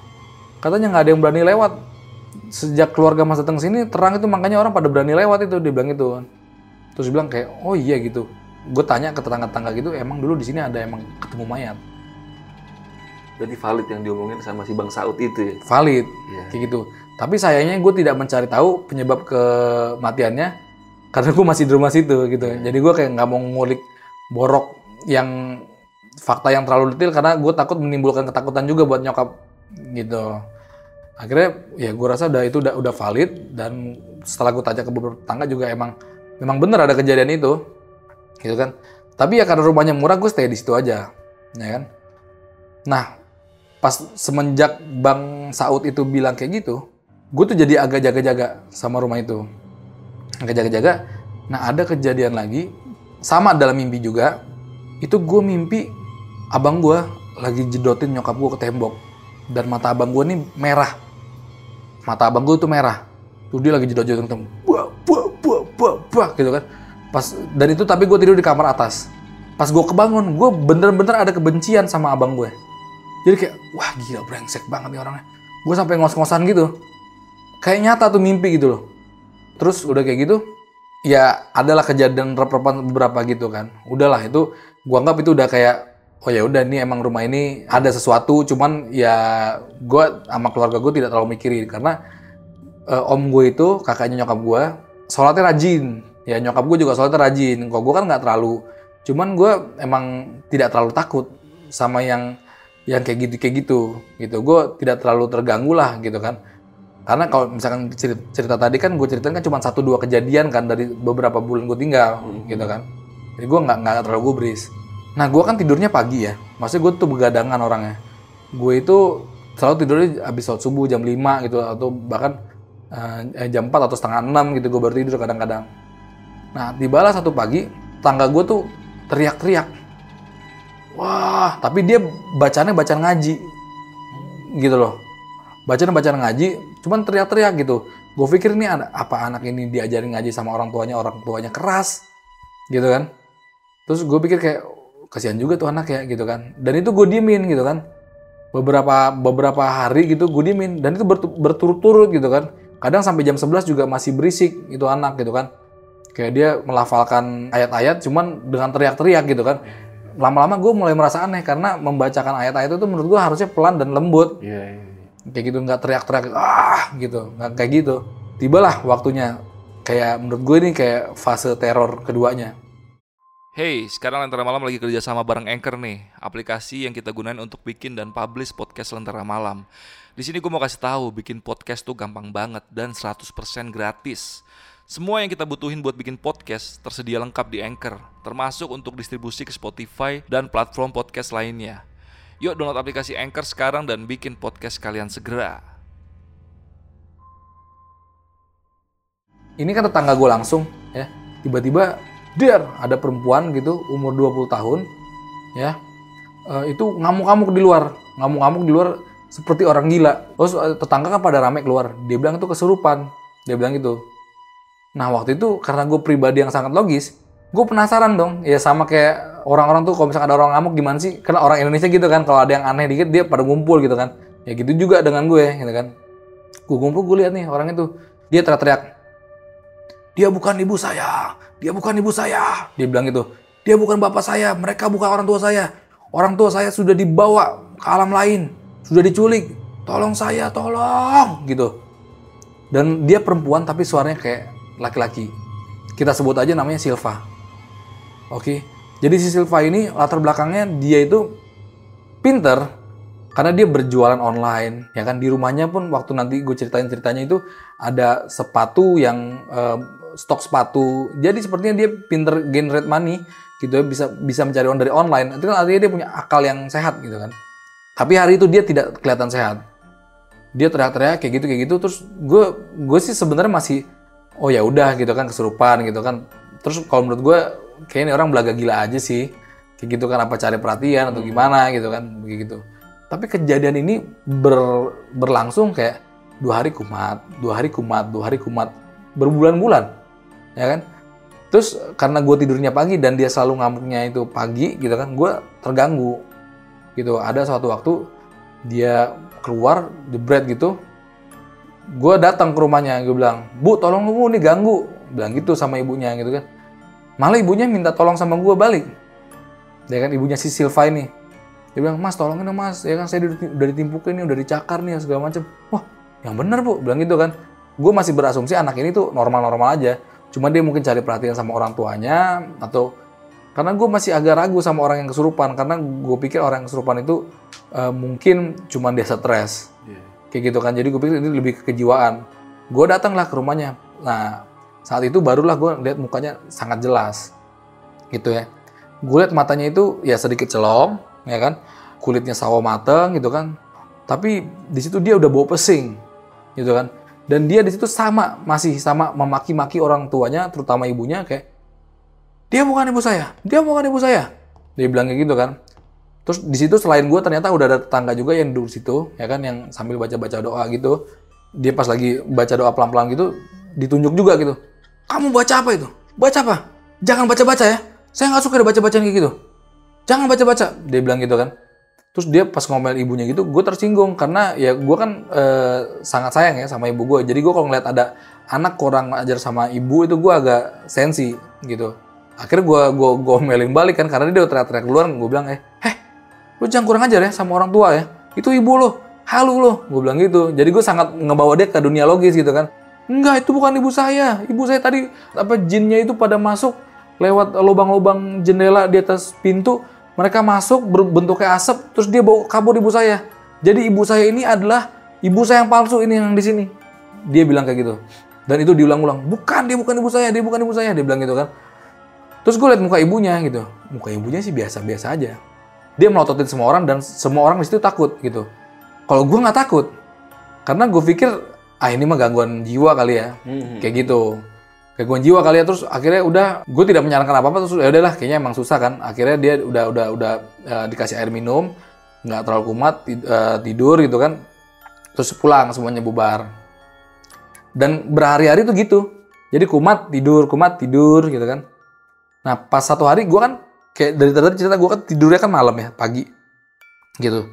[0.63, 1.71] Katanya nggak ada yang berani lewat.
[2.49, 5.91] Sejak keluarga mas datang sini terang itu makanya orang pada berani lewat itu dia bilang
[5.91, 6.23] itu
[6.95, 8.25] terus bilang kayak oh iya gitu
[8.65, 11.77] gue tanya ke tetangga-tetangga gitu emang dulu di sini ada emang ketemu mayat?
[13.35, 15.53] Berarti valid yang diomongin sama si bang Saud itu ya?
[15.67, 16.43] Valid ya.
[16.49, 16.79] kayak gitu.
[17.15, 20.47] Tapi sayangnya gue tidak mencari tahu penyebab kematiannya
[21.11, 22.45] karena gue masih di rumah situ gitu.
[22.47, 22.71] Ya.
[22.71, 23.79] jadi gue kayak nggak mau ngulik
[24.33, 25.61] borok yang
[26.19, 29.35] fakta yang terlalu detail karena gue takut menimbulkan ketakutan juga buat nyokap
[29.93, 30.39] gitu.
[31.15, 31.47] Akhirnya
[31.79, 35.45] ya gue rasa udah itu udah udah valid dan setelah gue tanya ke beberapa tetangga
[35.47, 35.95] juga emang
[36.39, 37.74] memang bener ada kejadian itu
[38.45, 38.77] gitu kan.
[39.17, 41.09] Tapi ya karena rumahnya murah gue stay di situ aja
[41.57, 41.83] ya kan.
[42.85, 43.17] Nah
[43.81, 46.89] pas semenjak bang Saud itu bilang kayak gitu
[47.33, 49.43] gue tuh jadi agak jaga-jaga sama rumah itu.
[50.39, 51.09] Agak jaga-jaga.
[51.49, 52.69] Nah ada kejadian lagi
[53.19, 54.45] sama dalam mimpi juga.
[55.01, 55.89] Itu gue mimpi
[56.53, 57.01] abang gue
[57.41, 58.93] lagi jedotin nyokap gue ke tembok.
[59.49, 60.95] Dan mata abang gue nih merah.
[62.05, 63.03] Mata abang gue tuh merah.
[63.49, 66.63] Tuh dia lagi jedot jedot tembok buah buah buah bah, bah, gitu kan.
[67.15, 69.07] Pas dan itu tapi gue tidur di kamar atas.
[69.55, 72.51] Pas gue kebangun, gue bener-bener ada kebencian sama abang gue.
[73.23, 75.23] Jadi kayak, wah gila brengsek banget nih orangnya.
[75.63, 76.75] Gue sampai ngos-ngosan gitu.
[77.63, 78.81] Kayak nyata tuh mimpi gitu loh.
[79.55, 80.43] Terus udah kayak gitu,
[81.07, 83.71] ya adalah kejadian rep-repan beberapa gitu kan.
[83.87, 84.51] Udahlah itu,
[84.83, 85.75] gua anggap itu udah kayak,
[86.19, 88.43] oh ya udah nih emang rumah ini ada sesuatu.
[88.43, 89.15] Cuman ya
[89.79, 92.03] gue sama keluarga gue tidak terlalu mikirin karena
[92.91, 94.61] eh, om gue itu kakaknya nyokap gue
[95.07, 96.03] sholatnya rajin.
[96.25, 97.69] Ya nyokap gue juga sholatnya rajin.
[97.69, 98.65] Kok gue kan nggak terlalu,
[99.05, 100.03] cuman gue emang
[100.49, 101.25] tidak terlalu takut
[101.69, 102.37] sama yang
[102.85, 103.79] yang kayak gitu kayak gitu
[104.17, 104.37] gitu.
[104.41, 106.41] Gue tidak terlalu terganggu lah gitu kan.
[107.05, 110.65] Karena kalau misalkan cerita, cerita tadi kan gue ceritain kan cuma satu dua kejadian kan
[110.65, 112.81] dari beberapa bulan gue tinggal gitu kan.
[113.37, 114.73] Jadi gue nggak nggak terlalu gubris.
[115.13, 116.33] Nah gue kan tidurnya pagi ya.
[116.57, 118.01] Maksudnya gue tuh begadangan orangnya.
[118.49, 122.41] Gue itu selalu tidurnya habis sholat subuh jam 5 gitu atau bahkan
[123.37, 125.63] eh, jam 4 atau setengah 6 gitu gue baru tidur kadang-kadang
[126.55, 127.67] nah tibalah satu pagi
[127.99, 128.63] tangga gue tuh
[129.11, 129.85] teriak-teriak
[130.95, 131.99] Wah, tapi dia
[132.39, 133.35] bacanya bacaan ngaji.
[134.55, 134.95] Gitu loh.
[135.67, 136.47] Bacaan bacaan ngaji,
[136.81, 137.83] cuman teriak-teriak gitu.
[138.15, 142.07] Gue pikir ini apa anak ini diajarin ngaji sama orang tuanya, orang tuanya keras.
[142.71, 143.11] Gitu kan.
[143.85, 144.59] Terus gue pikir kayak
[145.11, 146.55] kasihan juga tuh anak ya gitu kan.
[146.55, 147.83] Dan itu gue diemin gitu kan.
[148.55, 151.03] Beberapa beberapa hari gitu gue diemin dan itu
[151.35, 152.55] berturut-turut gitu kan.
[152.79, 155.51] Kadang sampai jam 11 juga masih berisik itu anak gitu kan.
[156.15, 159.59] Kayak dia melafalkan ayat-ayat cuman dengan teriak-teriak gitu kan
[160.15, 164.39] lama-lama gue mulai merasa aneh karena membacakan ayat-ayat itu menurut gue harusnya pelan dan lembut.
[164.39, 165.31] Iya, iya, iya.
[165.35, 167.95] Kayak gitu nggak teriak-teriak ah gitu, nggak kayak gitu.
[168.39, 169.43] Tibalah waktunya
[169.83, 172.55] kayak menurut gue ini kayak fase teror keduanya.
[173.55, 177.63] Hey, sekarang Lentera Malam lagi kerja sama bareng Anchor nih, aplikasi yang kita gunain untuk
[177.63, 179.63] bikin dan publish podcast Lentera Malam.
[180.11, 183.31] Di sini gue mau kasih tahu, bikin podcast tuh gampang banget dan 100%
[183.71, 184.43] gratis.
[184.85, 189.49] Semua yang kita butuhin buat bikin podcast tersedia lengkap di Anchor, termasuk untuk distribusi ke
[189.49, 191.81] Spotify dan platform podcast lainnya.
[192.37, 195.65] Yuk download aplikasi Anchor sekarang dan bikin podcast kalian segera.
[199.57, 201.09] Ini kan tetangga gue langsung ya.
[201.41, 201.97] Tiba-tiba
[202.37, 204.79] der ada perempuan gitu umur 20 tahun
[205.57, 205.81] ya.
[206.45, 207.89] Eh, itu ngamuk-ngamuk di luar,
[208.21, 209.01] ngamuk-ngamuk di luar
[209.33, 210.29] seperti orang gila.
[210.37, 211.97] Terus eh, tetangga kan pada rame keluar.
[212.05, 213.09] Dia bilang itu kesurupan.
[213.49, 214.13] Dia bilang gitu.
[214.95, 217.19] Nah waktu itu karena gue pribadi yang sangat logis,
[217.51, 218.47] gue penasaran dong.
[218.47, 221.19] Ya sama kayak orang-orang tuh kalau misalkan ada orang ngamuk gimana sih?
[221.19, 224.15] Karena orang Indonesia gitu kan, kalau ada yang aneh dikit dia pada ngumpul gitu kan.
[224.47, 225.91] Ya gitu juga dengan gue gitu kan.
[226.65, 227.99] Gue ngumpul gue lihat nih orang itu
[228.31, 228.81] dia teriak-teriak.
[230.15, 232.71] Dia bukan ibu saya, dia bukan ibu saya.
[232.79, 233.35] Dia bilang gitu.
[233.67, 235.75] Dia bukan bapak saya, mereka bukan orang tua saya.
[236.15, 238.47] Orang tua saya sudah dibawa ke alam lain,
[238.87, 239.51] sudah diculik.
[239.83, 241.83] Tolong saya, tolong gitu.
[242.71, 245.31] Dan dia perempuan tapi suaranya kayak laki-laki.
[245.95, 247.23] Kita sebut aja namanya Silva.
[248.31, 248.63] Oke.
[249.03, 251.35] Jadi si Silva ini latar belakangnya dia itu
[252.23, 252.85] pinter
[253.35, 257.43] karena dia berjualan online ya kan di rumahnya pun waktu nanti gue ceritain ceritanya itu
[257.75, 259.77] ada sepatu yang uh,
[260.15, 263.19] stok sepatu jadi sepertinya dia pinter generate money
[263.59, 266.71] gitu ya bisa bisa mencari uang dari online itu kan artinya dia punya akal yang
[266.71, 267.29] sehat gitu kan
[267.99, 269.67] tapi hari itu dia tidak kelihatan sehat
[270.55, 272.55] dia teriak-teriak kayak gitu kayak gitu terus gue
[272.87, 273.83] gue sih sebenarnya masih
[274.41, 276.27] oh ya udah gitu kan kesurupan gitu kan.
[276.61, 277.39] Terus kalau menurut gue
[277.91, 279.31] kayaknya orang belaga gila aja sih.
[279.75, 282.63] Kayak gitu kan apa cari perhatian atau gimana gitu kan begitu
[283.05, 286.01] tapi kejadian ini ber, berlangsung kayak
[286.41, 288.73] dua hari kumat dua hari kumat dua hari kumat
[289.15, 289.87] berbulan-bulan
[290.57, 290.79] ya kan?
[291.53, 295.31] Terus karena gue tidurnya pagi dan dia selalu ngamuknya itu pagi gitu kan gue
[295.63, 296.19] terganggu
[296.99, 297.21] gitu.
[297.21, 297.93] Ada suatu waktu
[298.67, 300.75] dia keluar jebret gitu
[301.85, 304.89] gue datang ke rumahnya gue bilang bu tolong lu nih ganggu.
[305.13, 306.43] Bilang gitu sama ibunya gitu kan.
[307.21, 308.85] Malah ibunya minta tolong sama gue balik.
[309.87, 311.05] Ya kan ibunya si Silva ini.
[311.77, 312.81] Dia bilang mas tolongin dong mas.
[312.83, 315.85] Ya kan saya udah ditimpukin nih udah dicakar nih segala macam wah
[316.25, 316.81] yang bener bu.
[316.81, 317.37] Bilang gitu kan.
[317.75, 319.99] Gue masih berasumsi anak ini tuh normal-normal aja.
[320.33, 322.97] Cuma dia mungkin cari perhatian sama orang tuanya atau
[323.55, 325.53] karena gue masih agak ragu sama orang yang kesurupan.
[325.53, 327.29] Karena gue pikir orang yang kesurupan itu
[327.71, 329.74] uh, mungkin cuma dia stres
[330.35, 330.75] kayak gitu kan.
[330.75, 332.27] Jadi gue pikir ini lebih ke kejiwaan.
[332.67, 333.79] Gue datanglah ke rumahnya.
[334.03, 334.43] Nah
[334.83, 337.31] saat itu barulah gue lihat mukanya sangat jelas
[338.11, 338.51] gitu ya.
[338.99, 341.55] Gue lihat matanya itu ya sedikit celong ya kan.
[342.03, 343.55] Kulitnya sawo mateng gitu kan.
[344.03, 345.95] Tapi di situ dia udah bawa pesing
[346.59, 346.91] gitu kan.
[347.31, 351.47] Dan dia di situ sama masih sama memaki-maki orang tuanya terutama ibunya kayak
[352.51, 354.35] dia bukan ibu saya dia bukan ibu saya.
[354.75, 355.63] Dia bilang kayak gitu kan
[356.25, 359.45] Terus di situ selain gue ternyata udah ada tetangga juga yang duduk situ, ya kan,
[359.45, 361.05] yang sambil baca-baca doa gitu.
[361.53, 363.37] Dia pas lagi baca doa pelan-pelan gitu,
[363.77, 364.57] ditunjuk juga gitu.
[365.05, 365.87] kamu baca apa itu?
[366.17, 366.55] Baca apa?
[367.05, 367.77] Jangan baca-baca ya.
[368.09, 369.29] Saya nggak suka baca-bacaan kayak gitu.
[370.09, 370.73] Jangan baca-baca.
[370.89, 371.53] Dia bilang gitu kan.
[372.15, 376.55] Terus dia pas ngomel ibunya gitu, gue tersinggung karena ya gue kan eh, sangat sayang
[376.63, 377.27] ya sama ibu gue.
[377.27, 378.15] Jadi gue kalau ngeliat ada
[378.47, 381.35] anak kurang ajar sama ibu itu gue agak sensi
[381.67, 381.91] gitu.
[382.39, 385.19] Akhirnya gue gue gue balik kan karena dia udah teriak-teriak duluan.
[385.19, 385.59] Gue bilang eh,
[386.59, 388.03] lu jangan kurang ajar ya sama orang tua ya.
[388.35, 389.71] Itu ibu lo, halu lo.
[389.87, 390.51] Gue bilang gitu.
[390.51, 392.71] Jadi gue sangat ngebawa dia ke dunia logis gitu kan.
[393.05, 394.41] Enggak, itu bukan ibu saya.
[394.49, 396.73] Ibu saya tadi apa jinnya itu pada masuk
[397.21, 399.83] lewat lubang-lubang jendela di atas pintu.
[400.15, 403.27] Mereka masuk berbentuknya asap, terus dia bawa kabur ibu saya.
[403.59, 404.87] Jadi ibu saya ini adalah
[405.19, 406.63] ibu saya yang palsu ini yang di sini.
[407.27, 407.93] Dia bilang kayak gitu.
[408.47, 409.25] Dan itu diulang-ulang.
[409.27, 410.95] Bukan, dia bukan ibu saya, dia bukan ibu saya.
[410.95, 411.51] Dia bilang gitu kan.
[412.45, 413.65] Terus gue liat muka ibunya gitu.
[413.89, 415.35] Muka ibunya sih biasa-biasa aja.
[415.95, 418.43] Dia melototin semua orang dan semua orang di situ takut gitu.
[419.05, 419.93] Kalau gue nggak takut,
[420.67, 421.29] karena gue pikir
[421.79, 423.37] ah ini mah gangguan jiwa kali ya,
[423.79, 424.41] kayak gitu.
[424.95, 428.13] Gangguan jiwa kali ya terus akhirnya udah gue tidak menyarankan apa apa terus ya udahlah
[428.15, 428.93] kayaknya emang susah kan.
[429.03, 430.31] Akhirnya dia udah udah udah
[430.67, 431.75] eh, dikasih air minum,
[432.23, 434.39] nggak terlalu kumat tid- eh, tidur gitu kan.
[435.15, 436.47] Terus pulang semuanya bubar.
[437.75, 438.99] Dan berhari-hari tuh gitu.
[439.51, 441.63] Jadi kumat tidur, kumat tidur gitu kan.
[442.43, 443.61] Nah pas satu hari gue kan
[443.95, 446.27] kayak dari tadi cerita gue kan tidurnya kan malam ya pagi
[447.17, 447.47] gitu.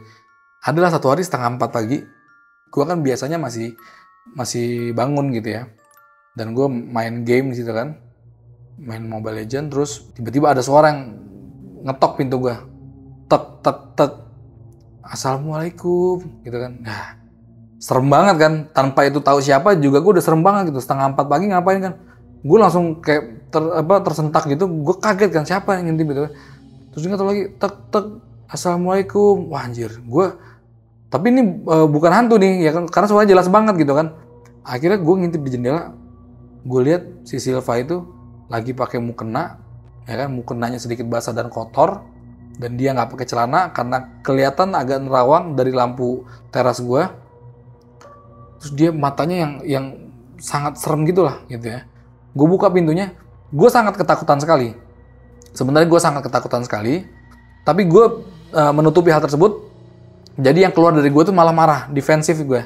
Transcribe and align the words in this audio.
Adalah 0.63 0.91
satu 0.91 1.15
hari 1.15 1.23
setengah 1.23 1.59
empat 1.59 1.71
pagi, 1.71 2.03
gue 2.71 2.85
kan 2.87 2.99
biasanya 2.99 3.39
masih 3.39 3.75
masih 4.35 4.91
bangun 4.95 5.31
gitu 5.35 5.55
ya. 5.55 5.71
Dan 6.35 6.55
gue 6.55 6.67
main 6.67 7.23
game 7.23 7.55
di 7.55 7.63
situ 7.63 7.71
kan, 7.71 7.99
main 8.79 9.03
Mobile 9.07 9.43
Legend 9.43 9.71
terus 9.71 10.11
tiba-tiba 10.19 10.51
ada 10.55 10.63
suara 10.63 10.91
yang 10.91 11.01
ngetok 11.83 12.13
pintu 12.19 12.43
gue, 12.43 12.55
tek 13.27 13.63
tek 13.63 13.79
tek, 13.99 14.13
assalamualaikum 15.03 16.43
gitu 16.47 16.59
kan. 16.59 16.73
Nah 16.79 17.19
serem 17.83 18.07
banget 18.07 18.37
kan, 18.39 18.53
tanpa 18.71 19.07
itu 19.07 19.19
tahu 19.19 19.43
siapa 19.43 19.75
juga 19.79 19.99
gue 19.99 20.19
udah 20.19 20.25
serem 20.25 20.43
banget 20.47 20.71
gitu. 20.71 20.79
Setengah 20.79 21.11
empat 21.15 21.27
pagi 21.27 21.51
ngapain 21.51 21.83
kan? 21.83 21.95
Gue 22.43 22.59
langsung 22.59 22.99
kayak 22.99 23.51
ter, 23.55 23.63
apa 23.63 24.03
tersentak 24.03 24.51
gitu, 24.51 24.67
gue 24.67 24.97
kaget 24.99 25.31
kan 25.31 25.45
siapa 25.47 25.79
yang 25.79 25.95
ngintip 25.95 26.07
gitu. 26.11 26.23
Terus 26.93 27.03
dia 27.07 27.15
lagi 27.15 27.45
tek 27.57 27.75
tek 27.89 28.07
assalamualaikum, 28.51 29.49
wah 29.49 29.65
anjir, 29.65 29.95
gue 30.03 30.27
tapi 31.13 31.29
ini 31.29 31.43
eh, 31.61 31.87
bukan 31.87 32.11
hantu 32.11 32.41
nih 32.41 32.65
ya 32.65 32.73
kan? 32.73 32.89
Karena 32.89 33.07
suaranya 33.07 33.31
jelas 33.37 33.49
banget 33.53 33.77
gitu 33.85 33.93
kan. 33.93 34.17
Akhirnya 34.65 34.97
gue 34.97 35.15
ngintip 35.21 35.45
di 35.45 35.51
jendela. 35.53 35.93
Gue 36.65 36.81
lihat 36.89 37.29
si 37.29 37.37
Silva 37.37 37.77
itu 37.77 38.07
lagi 38.49 38.73
pakai 38.73 38.97
mukena 38.97 39.61
ya 40.09 40.25
kan? 40.25 40.33
Mukenanya 40.33 40.81
sedikit 40.81 41.05
basah 41.05 41.37
dan 41.37 41.53
kotor. 41.53 42.01
Dan 42.57 42.81
dia 42.81 42.97
nggak 42.97 43.13
pakai 43.13 43.27
celana 43.29 43.73
karena 43.73 44.21
kelihatan 44.25 44.73
agak 44.77 45.05
nerawang 45.05 45.57
dari 45.57 45.73
lampu 45.73 46.25
teras 46.53 46.81
gue 46.85 47.01
terus 48.63 48.79
dia 48.79 48.95
matanya 48.95 49.37
yang 49.43 49.53
yang 49.67 49.87
sangat 50.39 50.79
serem 50.79 51.03
gitu 51.03 51.27
lah 51.27 51.43
gitu 51.51 51.67
ya 51.67 51.83
gue 52.33 52.47
buka 52.49 52.73
pintunya 52.73 53.13
gue 53.53 53.69
sangat 53.69 53.97
ketakutan 53.97 54.41
sekali 54.41 54.75
sebenarnya 55.53 55.89
gue 55.89 56.01
sangat 56.01 56.23
ketakutan 56.25 56.65
sekali 56.65 57.05
tapi 57.63 57.87
gue 57.87 58.05
eh, 58.53 58.73
menutupi 58.73 59.13
hal 59.13 59.23
tersebut 59.23 59.73
jadi 60.39 60.69
yang 60.69 60.73
keluar 60.73 60.97
dari 60.97 61.13
gue 61.13 61.23
tuh 61.29 61.35
malah 61.35 61.53
marah, 61.53 61.81
defensif 61.93 62.41
gue. 62.41 62.63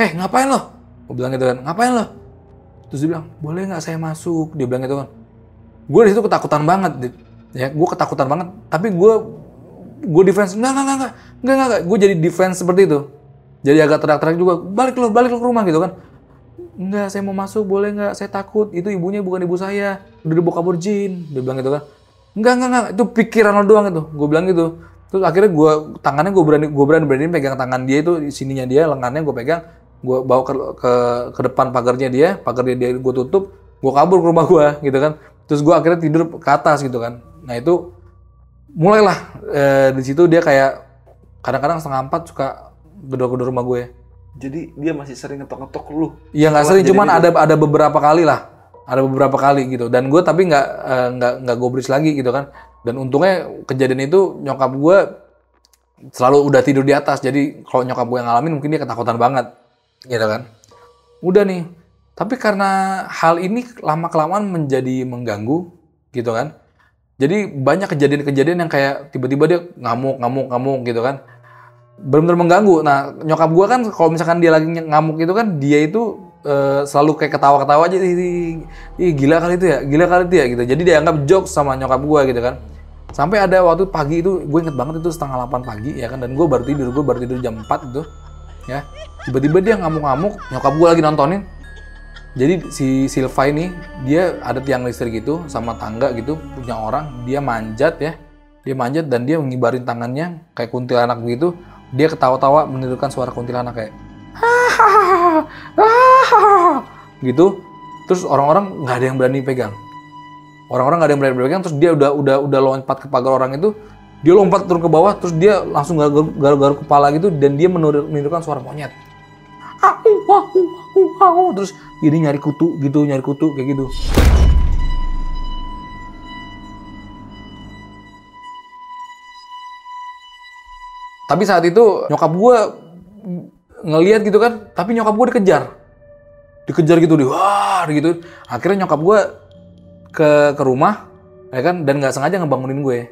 Heh, 0.00 0.16
ngapain 0.16 0.48
lo? 0.48 0.72
Gue 1.04 1.14
bilang 1.20 1.32
gitu 1.36 1.44
kan, 1.44 1.58
ngapain 1.60 1.92
lo? 1.92 2.04
Terus 2.88 3.04
dia 3.04 3.08
bilang, 3.12 3.26
boleh 3.44 3.68
nggak 3.68 3.82
saya 3.84 4.00
masuk? 4.00 4.56
Dia 4.56 4.64
bilang 4.64 4.82
gitu 4.88 4.96
kan. 5.04 5.08
Gue 5.90 6.00
di 6.06 6.10
situ 6.14 6.22
ketakutan 6.24 6.62
banget, 6.64 7.12
ya, 7.52 7.68
gue 7.68 7.88
ketakutan 7.92 8.26
banget. 8.30 8.48
Tapi 8.72 8.96
gue, 8.96 9.12
gue 10.08 10.22
defense, 10.24 10.56
nggak 10.56 10.72
nggak 10.72 10.84
nggak 10.84 11.12
nggak 11.44 11.54
nggak 11.56 11.80
gue 11.84 11.96
jadi 12.00 12.14
defense 12.16 12.56
seperti 12.64 12.88
itu. 12.88 13.12
Jadi 13.60 13.78
agak 13.84 14.00
teriak-teriak 14.00 14.38
juga, 14.40 14.54
balik 14.56 14.96
lo, 14.96 15.12
balik 15.12 15.36
lo 15.36 15.38
ke 15.42 15.46
rumah 15.52 15.62
gitu 15.68 15.84
kan. 15.84 16.00
Enggak, 16.80 17.12
saya 17.12 17.20
mau 17.20 17.36
masuk, 17.36 17.68
boleh 17.68 17.92
nggak? 17.92 18.12
Saya 18.16 18.32
takut, 18.32 18.72
itu 18.72 18.88
ibunya 18.88 19.20
bukan 19.20 19.44
ibu 19.44 19.52
saya, 19.60 20.00
udah 20.24 20.32
dibawa 20.32 20.54
kabur 20.56 20.80
jin. 20.80 21.28
Dia 21.28 21.44
bilang 21.44 21.60
gitu 21.60 21.76
kan. 21.76 21.82
Enggak, 22.32 22.52
enggak, 22.56 22.68
enggak, 22.72 22.84
itu 22.96 23.04
pikiran 23.20 23.52
lo 23.52 23.64
doang 23.68 23.86
itu. 23.92 24.02
Gue 24.16 24.28
bilang 24.32 24.48
gitu. 24.48 24.80
Terus 25.12 25.22
akhirnya 25.26 25.50
gue 25.52 25.70
tangannya 26.00 26.32
gue 26.32 26.44
berani 26.46 26.66
gue 26.70 26.84
berani 26.86 27.04
berani 27.04 27.26
pegang 27.28 27.58
tangan 27.58 27.82
dia 27.82 27.98
itu 28.00 28.30
sininya 28.30 28.62
dia 28.62 28.86
lengannya 28.86 29.26
gue 29.26 29.34
pegang 29.34 29.60
gue 30.00 30.18
bawa 30.24 30.42
ke, 30.46 30.52
ke 30.80 30.92
ke 31.36 31.40
depan 31.50 31.74
pagarnya 31.74 32.08
dia 32.08 32.28
pagarnya 32.40 32.76
dia 32.78 32.88
gue 32.96 33.14
tutup 33.18 33.52
gue 33.82 33.92
kabur 33.92 34.22
ke 34.22 34.26
rumah 34.32 34.44
gue 34.48 34.66
gitu 34.88 34.98
kan 35.02 35.12
terus 35.44 35.60
gue 35.60 35.74
akhirnya 35.74 36.00
tidur 36.00 36.22
ke 36.40 36.48
atas 36.48 36.80
gitu 36.80 37.02
kan 37.02 37.20
nah 37.44 37.58
itu 37.58 37.92
mulailah 38.72 39.18
eh, 39.50 39.88
di 39.92 40.02
situ 40.06 40.24
dia 40.24 40.40
kayak 40.40 40.88
kadang-kadang 41.44 41.82
setengah 41.82 42.00
empat 42.08 42.22
suka 42.32 42.46
gedor-gedor 43.10 43.52
rumah 43.52 43.64
gue 43.66 43.92
Jadi 44.38 44.70
dia 44.78 44.92
masih 44.94 45.18
sering 45.18 45.42
ngetok-ngetok 45.42 45.86
lu. 45.90 46.14
Iya 46.30 46.54
nggak 46.54 46.66
sering, 46.70 46.84
cuman 46.86 47.08
ada 47.10 47.28
ada 47.34 47.54
beberapa 47.58 47.98
kali 47.98 48.22
lah, 48.22 48.46
ada 48.86 49.02
beberapa 49.02 49.34
kali 49.34 49.66
gitu. 49.74 49.90
Dan 49.90 50.06
gue 50.06 50.22
tapi 50.22 50.46
nggak 50.46 50.66
eh, 50.86 51.08
nggak 51.18 51.32
nggak 51.46 51.56
gobris 51.58 51.90
lagi 51.90 52.14
gitu 52.14 52.30
kan. 52.30 52.54
Dan 52.86 52.96
untungnya 53.02 53.50
kejadian 53.66 54.06
itu 54.06 54.38
nyokap 54.40 54.70
gue 54.70 54.98
selalu 56.14 56.38
udah 56.46 56.60
tidur 56.62 56.86
di 56.86 56.94
atas. 56.94 57.18
Jadi 57.20 57.66
kalau 57.66 57.82
nyokap 57.82 58.06
gue 58.06 58.18
yang 58.22 58.28
ngalamin 58.30 58.52
mungkin 58.56 58.70
dia 58.70 58.80
ketakutan 58.80 59.18
banget, 59.18 59.46
gitu 60.06 60.26
kan. 60.26 60.46
Udah 61.20 61.42
nih. 61.42 61.66
Tapi 62.14 62.36
karena 62.36 63.04
hal 63.08 63.40
ini 63.40 63.64
lama 63.80 64.12
kelamaan 64.12 64.48
menjadi 64.48 65.08
mengganggu, 65.08 65.72
gitu 66.14 66.30
kan. 66.30 66.56
Jadi 67.20 67.52
banyak 67.52 67.92
kejadian-kejadian 67.92 68.64
yang 68.64 68.70
kayak 68.72 69.12
tiba-tiba 69.12 69.44
dia 69.44 69.60
ngamuk, 69.76 70.16
ngamuk, 70.24 70.46
ngamuk 70.48 70.78
gitu 70.88 71.04
kan 71.04 71.20
benar-benar 72.00 72.36
mengganggu. 72.36 72.76
Nah, 72.80 73.12
nyokap 73.20 73.50
gua 73.52 73.66
kan 73.68 73.80
kalau 73.92 74.10
misalkan 74.12 74.40
dia 74.40 74.50
lagi 74.50 74.66
ngamuk 74.66 75.20
itu 75.20 75.32
kan 75.36 75.60
dia 75.60 75.84
itu 75.84 76.16
eh, 76.44 76.82
selalu 76.88 77.20
kayak 77.20 77.36
ketawa-ketawa 77.36 77.84
aja, 77.84 77.96
ih, 78.00 79.12
gila 79.12 79.36
kali 79.38 79.60
itu 79.60 79.66
ya, 79.68 79.78
gila 79.84 80.04
kali 80.08 80.22
itu 80.32 80.36
ya 80.40 80.44
gitu. 80.48 80.62
Jadi 80.64 80.82
dia 80.82 80.94
anggap 81.00 81.16
jokes 81.28 81.52
sama 81.52 81.76
nyokap 81.76 82.00
gua 82.00 82.24
gitu 82.24 82.40
kan. 82.40 82.56
Sampai 83.10 83.42
ada 83.42 83.58
waktu 83.66 83.90
pagi 83.90 84.22
itu, 84.22 84.46
gue 84.46 84.58
inget 84.62 84.78
banget 84.78 85.02
itu 85.02 85.10
setengah 85.10 85.50
8 85.50 85.66
pagi 85.66 85.98
ya 85.98 86.06
kan, 86.06 86.22
dan 86.22 86.30
gue 86.38 86.46
baru 86.46 86.62
tidur, 86.62 86.94
gue 86.94 87.02
baru 87.02 87.18
tidur 87.18 87.42
jam 87.42 87.58
4 87.58 87.90
gitu, 87.90 88.06
ya. 88.70 88.86
Tiba-tiba 89.26 89.58
dia 89.58 89.74
ngamuk-ngamuk, 89.82 90.38
nyokap 90.54 90.72
gua 90.78 90.94
lagi 90.94 91.02
nontonin. 91.02 91.42
Jadi 92.38 92.70
si 92.70 93.10
Silva 93.10 93.50
ini 93.50 93.74
dia 94.06 94.38
ada 94.46 94.62
tiang 94.62 94.86
listrik 94.86 95.18
gitu 95.18 95.42
sama 95.50 95.74
tangga 95.74 96.14
gitu 96.14 96.38
punya 96.54 96.78
orang, 96.78 97.26
dia 97.26 97.42
manjat 97.42 97.98
ya, 97.98 98.14
dia 98.62 98.74
manjat 98.78 99.10
dan 99.10 99.26
dia 99.26 99.42
mengibarin 99.42 99.82
tangannya 99.82 100.46
kayak 100.54 100.70
kuntilanak 100.70 101.18
begitu 101.18 101.58
dia 101.90 102.06
ketawa-tawa 102.06 102.66
menirukan 102.70 103.10
suara 103.10 103.34
kuntilanak 103.34 103.74
kayak 103.74 103.92
"Hahaha, 104.34 105.42
hahaha," 105.74 106.82
gitu. 107.22 107.60
Terus 108.06 108.26
orang-orang 108.26 108.86
nggak 108.86 108.96
ada 108.96 109.06
yang 109.06 109.16
berani 109.18 109.40
pegang. 109.42 109.72
Orang-orang 110.70 111.02
nggak 111.02 111.08
ada 111.10 111.14
yang 111.14 111.22
berani 111.22 111.38
pegang 111.46 111.62
terus 111.66 111.76
dia 111.78 111.90
udah 111.94 112.10
udah 112.14 112.36
udah 112.46 112.60
lompat 112.62 112.96
ke 113.02 113.06
pagar 113.10 113.42
orang 113.42 113.58
itu 113.58 113.74
dia 114.20 114.34
lompat 114.36 114.68
turun 114.68 114.84
ke 114.84 114.90
bawah 114.90 115.16
terus 115.16 115.34
dia 115.34 115.64
langsung 115.64 115.96
garuk-garuk 116.36 116.84
kepala 116.84 117.08
gitu 117.16 117.32
dan 117.32 117.56
dia 117.56 117.66
meniru- 117.66 118.06
menirukan 118.06 118.44
suara 118.44 118.62
monyet. 118.62 118.92
Au, 119.80 119.96
au, 120.28 120.44
au, 120.94 121.04
au. 121.24 121.46
terus 121.56 121.72
ini 122.04 122.28
nyari 122.28 122.36
kutu 122.36 122.76
gitu 122.84 123.08
nyari 123.08 123.24
kutu 123.24 123.56
kayak 123.56 123.72
gitu 123.72 123.88
Tapi 131.30 131.42
saat 131.46 131.62
itu 131.62 132.10
nyokap 132.10 132.32
gue 132.34 132.56
ngelihat 133.86 134.26
gitu 134.26 134.42
kan, 134.42 134.74
tapi 134.74 134.98
nyokap 134.98 135.14
gue 135.14 135.26
dikejar. 135.30 135.62
Dikejar 136.66 136.98
gitu 136.98 137.14
di 137.14 137.22
wah 137.22 137.86
gitu. 137.86 138.18
Akhirnya 138.50 138.82
nyokap 138.82 138.98
gue 138.98 139.18
ke 140.10 140.30
ke 140.58 140.62
rumah 140.66 141.06
ya 141.54 141.62
kan 141.62 141.86
dan 141.86 142.02
nggak 142.02 142.10
sengaja 142.10 142.42
ngebangunin 142.42 142.82
gue. 142.82 143.06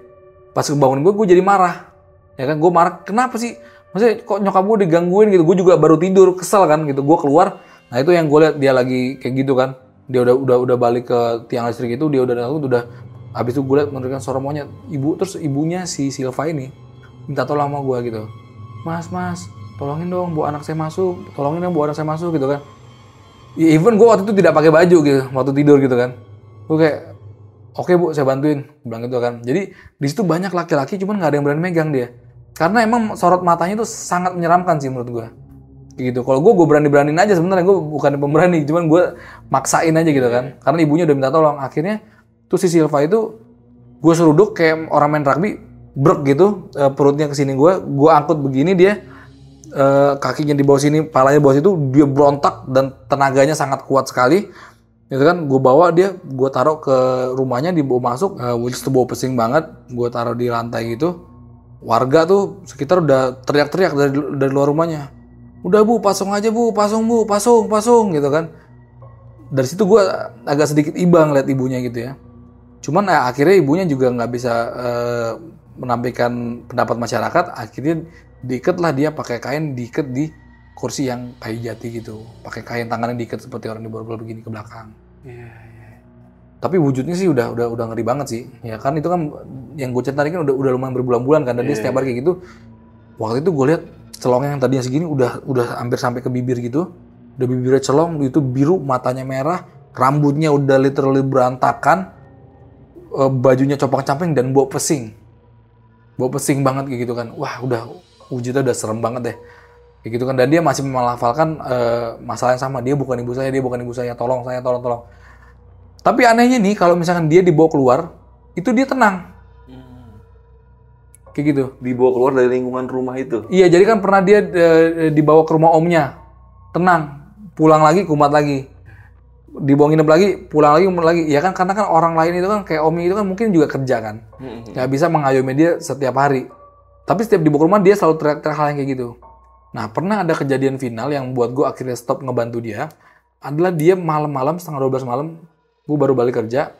Pas 0.50 0.66
ngebangunin 0.66 1.06
gue 1.06 1.14
gue 1.14 1.26
jadi 1.38 1.42
marah. 1.46 1.94
Ya 2.34 2.50
kan 2.50 2.58
gue 2.58 2.70
marah, 2.74 3.06
kenapa 3.06 3.38
sih? 3.38 3.54
Maksudnya 3.94 4.26
kok 4.26 4.38
nyokap 4.42 4.64
gue 4.66 4.76
digangguin 4.90 5.30
gitu. 5.30 5.46
Gue 5.46 5.54
juga 5.54 5.78
baru 5.78 5.94
tidur, 5.94 6.34
kesel 6.34 6.66
kan 6.66 6.90
gitu. 6.90 7.06
Gue 7.06 7.18
keluar, 7.22 7.62
nah 7.90 8.02
itu 8.02 8.10
yang 8.10 8.26
gue 8.26 8.38
lihat 8.42 8.56
dia 8.58 8.74
lagi 8.74 9.14
kayak 9.22 9.34
gitu 9.46 9.54
kan. 9.54 9.78
dia 10.08 10.24
udah 10.24 10.34
udah 10.40 10.56
udah 10.64 10.76
balik 10.80 11.12
ke 11.12 11.20
tiang 11.52 11.68
listrik 11.68 12.00
itu 12.00 12.08
dia 12.08 12.24
udah 12.24 12.32
datang 12.32 12.56
udah 12.56 12.82
habis 13.36 13.52
itu 13.52 13.60
gue 13.60 13.76
liat 13.76 13.92
memberikan 13.92 14.24
suara 14.24 14.40
monyet 14.40 14.64
ibu 14.88 15.12
terus 15.20 15.36
ibunya 15.36 15.84
si 15.84 16.08
Silva 16.08 16.48
ini 16.48 16.72
minta 17.28 17.44
tolong 17.44 17.68
sama 17.68 17.78
gue 17.84 17.98
gitu. 18.08 18.22
Mas 18.82 19.12
mas 19.12 19.46
tolongin 19.76 20.08
dong 20.08 20.34
bu 20.34 20.48
anak 20.48 20.64
saya 20.64 20.74
masuk 20.74 21.28
tolongin 21.36 21.62
dong 21.62 21.76
bu 21.76 21.84
anak 21.84 21.94
saya 21.94 22.08
masuk 22.08 22.34
gitu 22.34 22.48
kan. 22.48 22.64
Ya, 23.54 23.74
even 23.76 24.00
gue 24.00 24.06
waktu 24.08 24.24
itu 24.24 24.34
tidak 24.40 24.56
pakai 24.56 24.72
baju 24.72 24.98
gitu 25.04 25.22
waktu 25.30 25.52
tidur 25.52 25.76
gitu 25.78 25.94
kan. 25.94 26.16
Gue 26.66 26.76
kayak 26.80 26.98
oke 27.76 27.92
bu 27.94 28.06
saya 28.16 28.24
bantuin 28.24 28.64
Gua 28.64 28.88
bilang 28.88 29.02
gitu 29.06 29.18
kan. 29.20 29.34
Jadi 29.44 29.60
di 29.76 30.06
situ 30.08 30.24
banyak 30.24 30.50
laki-laki 30.50 30.96
cuman 30.96 31.20
nggak 31.20 31.28
ada 31.28 31.36
yang 31.36 31.44
berani 31.44 31.60
megang 31.60 31.90
dia. 31.92 32.08
Karena 32.56 32.82
emang 32.82 33.14
sorot 33.14 33.44
matanya 33.44 33.78
itu 33.78 33.86
sangat 33.86 34.34
menyeramkan 34.34 34.80
sih 34.82 34.90
menurut 34.90 35.10
gue 35.12 35.26
gitu. 35.98 36.22
Kalau 36.22 36.38
gue 36.40 36.52
gue 36.54 36.66
berani 36.66 36.88
beraniin 36.88 37.18
aja 37.18 37.34
sebenarnya 37.34 37.66
gue 37.66 37.76
bukan 37.76 38.16
pemberani 38.16 38.62
cuman 38.64 38.86
gue 38.86 39.02
maksain 39.52 39.94
aja 39.94 40.10
gitu 40.10 40.28
kan. 40.30 40.56
Karena 40.62 40.78
ibunya 40.82 41.04
udah 41.04 41.16
minta 41.18 41.30
tolong. 41.30 41.58
Akhirnya 41.60 42.00
tuh 42.46 42.56
si 42.56 42.70
Silva 42.70 43.04
itu 43.04 43.36
gue 43.98 44.14
seruduk 44.14 44.54
kayak 44.54 44.88
orang 44.94 45.10
main 45.10 45.24
rugby 45.26 45.67
brek 45.98 46.20
gitu 46.30 46.70
eh, 46.78 46.90
perutnya 46.94 47.26
ke 47.26 47.34
sini 47.34 47.58
gue 47.58 47.72
gue 47.82 48.10
angkut 48.14 48.38
begini 48.38 48.78
dia 48.78 49.02
eh, 49.74 50.12
kakinya 50.16 50.54
di 50.54 50.62
bawah 50.62 50.80
sini 50.80 50.98
palanya 51.04 51.42
bawah 51.42 51.58
situ 51.58 51.70
dia 51.90 52.06
berontak 52.06 52.70
dan 52.70 52.94
tenaganya 53.10 53.58
sangat 53.58 53.84
kuat 53.84 54.08
sekali. 54.08 54.48
Gitu 55.08 55.24
kan 55.24 55.48
gue 55.48 55.60
bawa 55.60 55.88
dia 55.88 56.12
gue 56.20 56.48
taruh 56.52 56.84
ke 56.84 56.96
rumahnya 57.32 57.72
dibawa 57.72 58.12
masuk 58.12 58.36
eh, 58.38 58.56
which 58.60 58.76
itu 58.76 58.92
bau 58.92 59.08
pesing 59.08 59.34
banget 59.34 59.64
gue 59.88 60.08
taruh 60.12 60.36
di 60.36 60.52
lantai 60.52 60.94
gitu. 60.94 61.24
Warga 61.80 62.26
tuh 62.26 62.62
sekitar 62.66 63.00
udah 63.00 63.40
teriak-teriak 63.46 63.92
dari 63.96 64.12
dari 64.36 64.52
luar 64.52 64.68
rumahnya. 64.68 65.10
Udah 65.64 65.82
bu 65.82 65.98
pasung 65.98 66.30
aja 66.30 66.52
bu 66.52 66.70
pasung 66.70 67.08
bu 67.08 67.24
pasung 67.24 67.66
pasung 67.66 68.12
gitu 68.14 68.28
kan. 68.28 68.52
Dari 69.48 69.64
situ 69.64 69.88
gue 69.88 70.02
agak 70.44 70.68
sedikit 70.68 70.94
iba 70.94 71.24
ngeliat 71.24 71.48
ibunya 71.48 71.80
gitu 71.80 72.04
ya. 72.04 72.12
Cuman 72.84 73.08
ya, 73.08 73.26
akhirnya 73.26 73.56
ibunya 73.58 73.84
juga 73.88 74.12
nggak 74.12 74.30
bisa 74.30 74.52
eh, 74.76 75.32
menampilkan 75.78 76.30
pendapat 76.66 76.96
masyarakat 76.98 77.44
akhirnya 77.54 78.04
diikat 78.42 78.76
lah 78.78 78.90
dia 78.94 79.14
pakai 79.14 79.38
kain 79.38 79.74
diikat 79.74 80.10
di 80.10 80.30
kursi 80.78 81.10
yang 81.10 81.34
kayu 81.42 81.58
jati 81.58 81.98
gitu. 81.98 82.22
Pakai 82.46 82.62
kain 82.62 82.86
tangannya 82.86 83.18
diikat 83.18 83.42
seperti 83.42 83.66
orang 83.66 83.82
di 83.82 83.90
borgol 83.90 84.22
begini 84.22 84.46
ke 84.46 84.50
belakang. 84.50 84.94
Tapi 86.58 86.76
wujudnya 86.78 87.14
sih 87.14 87.26
udah 87.26 87.54
udah 87.54 87.66
udah 87.70 87.84
ngeri 87.90 88.04
banget 88.06 88.26
sih. 88.30 88.42
Ya 88.62 88.78
kan 88.78 88.94
itu 88.94 89.10
kan 89.10 89.30
yang 89.74 89.90
gue 89.90 90.02
cerita 90.06 90.22
tadi 90.22 90.34
kan 90.34 90.46
udah 90.46 90.54
udah 90.54 90.70
lumayan 90.74 90.94
berbulan-bulan 90.94 91.42
kan 91.46 91.54
dan 91.58 91.66
dia 91.66 91.74
setiap 91.74 91.98
hari 91.98 92.14
kayak 92.14 92.18
gitu. 92.22 92.32
Waktu 93.18 93.42
itu 93.42 93.50
gue 93.50 93.64
lihat 93.74 93.82
celongnya 94.18 94.54
yang 94.54 94.62
tadinya 94.62 94.84
segini 94.86 95.06
udah 95.06 95.42
udah 95.46 95.82
hampir 95.82 95.98
sampai 95.98 96.22
ke 96.22 96.30
bibir 96.30 96.62
gitu. 96.62 96.94
Udah 97.38 97.46
bibirnya 97.46 97.82
celong 97.82 98.22
itu 98.22 98.38
biru 98.38 98.78
matanya 98.78 99.26
merah 99.26 99.66
rambutnya 99.98 100.54
udah 100.54 100.78
literally 100.78 101.26
berantakan 101.26 102.14
eh, 103.18 103.30
bajunya 103.34 103.74
copang-camping 103.74 104.30
dan 104.38 104.54
bau 104.54 104.70
pesing 104.70 105.17
bau 106.18 106.28
pesing 106.28 106.66
banget 106.66 106.90
kayak 106.90 107.00
gitu 107.06 107.14
kan. 107.14 107.30
Wah 107.38 107.62
udah 107.62 107.88
wujudnya 108.28 108.60
udah 108.66 108.76
serem 108.76 108.98
banget 108.98 109.22
deh. 109.32 109.36
Kayak 110.02 110.12
gitu 110.18 110.24
kan. 110.26 110.34
Dan 110.34 110.50
dia 110.50 110.60
masih 110.60 110.82
melafalkan 110.84 111.62
eh, 111.62 112.18
masalah 112.20 112.58
yang 112.58 112.62
sama. 112.62 112.82
Dia 112.82 112.98
bukan 112.98 113.22
ibu 113.22 113.32
saya 113.32 113.48
dia 113.54 113.62
bukan 113.62 113.78
ibu 113.86 113.94
saya. 113.94 114.18
Tolong 114.18 114.42
saya 114.42 114.58
tolong 114.58 114.82
tolong. 114.82 115.02
Tapi 116.02 116.26
anehnya 116.26 116.58
nih 116.58 116.74
kalau 116.74 116.98
misalkan 116.98 117.30
dia 117.30 117.40
dibawa 117.40 117.70
keluar 117.70 117.98
itu 118.58 118.74
dia 118.74 118.84
tenang. 118.84 119.38
Kayak 121.38 121.46
gitu. 121.54 121.64
Dibawa 121.78 122.10
keluar 122.10 122.32
dari 122.34 122.48
lingkungan 122.58 122.90
rumah 122.90 123.14
itu. 123.14 123.46
Iya, 123.46 123.70
jadi 123.70 123.84
kan 123.86 124.02
pernah 124.02 124.18
dia 124.26 124.42
eh, 124.42 125.14
dibawa 125.14 125.46
ke 125.46 125.54
rumah 125.54 125.70
omnya. 125.70 126.18
Tenang, 126.74 127.30
pulang 127.54 127.78
lagi 127.86 128.02
kumat 128.02 128.34
lagi. 128.34 128.66
Dibawa 129.58 129.90
nginep 129.90 130.08
lagi, 130.08 130.28
pulang 130.46 130.78
lagi 130.78 130.84
kumat 130.86 131.06
lagi. 131.06 131.22
Ya 131.26 131.40
kan 131.42 131.52
karena 131.52 131.72
kan 131.74 131.86
orang 131.90 132.14
lain 132.14 132.38
itu 132.38 132.48
kan 132.48 132.60
kayak 132.62 132.82
Omi 132.86 133.10
itu 133.10 133.14
kan 133.18 133.26
mungkin 133.26 133.50
juga 133.50 133.66
kerja 133.66 133.96
kan. 133.98 134.16
Nggak 134.72 134.86
bisa 134.90 135.06
mengayomi 135.10 135.52
dia 135.54 135.70
setiap 135.82 136.14
hari. 136.18 136.46
Tapi 137.08 137.20
setiap 137.24 137.40
dibawa 137.40 137.60
ke 137.60 137.66
rumah 137.66 137.80
dia 137.80 137.94
selalu 137.96 138.14
teriak-teriak 138.20 138.56
hal 138.56 138.66
yang 138.72 138.78
kayak 138.78 138.90
gitu. 138.94 139.08
Nah, 139.72 139.84
pernah 139.92 140.24
ada 140.24 140.32
kejadian 140.32 140.80
final 140.80 141.08
yang 141.12 141.32
buat 141.32 141.52
gue 141.52 141.64
akhirnya 141.64 141.96
stop 141.96 142.24
ngebantu 142.24 142.60
dia. 142.60 142.88
Adalah 143.40 143.72
dia 143.72 143.94
malam-malam 143.96 144.60
setengah 144.60 144.80
12 144.80 145.08
malam, 145.08 145.40
gue 145.84 145.96
baru 145.96 146.12
balik 146.12 146.44
kerja. 146.44 146.74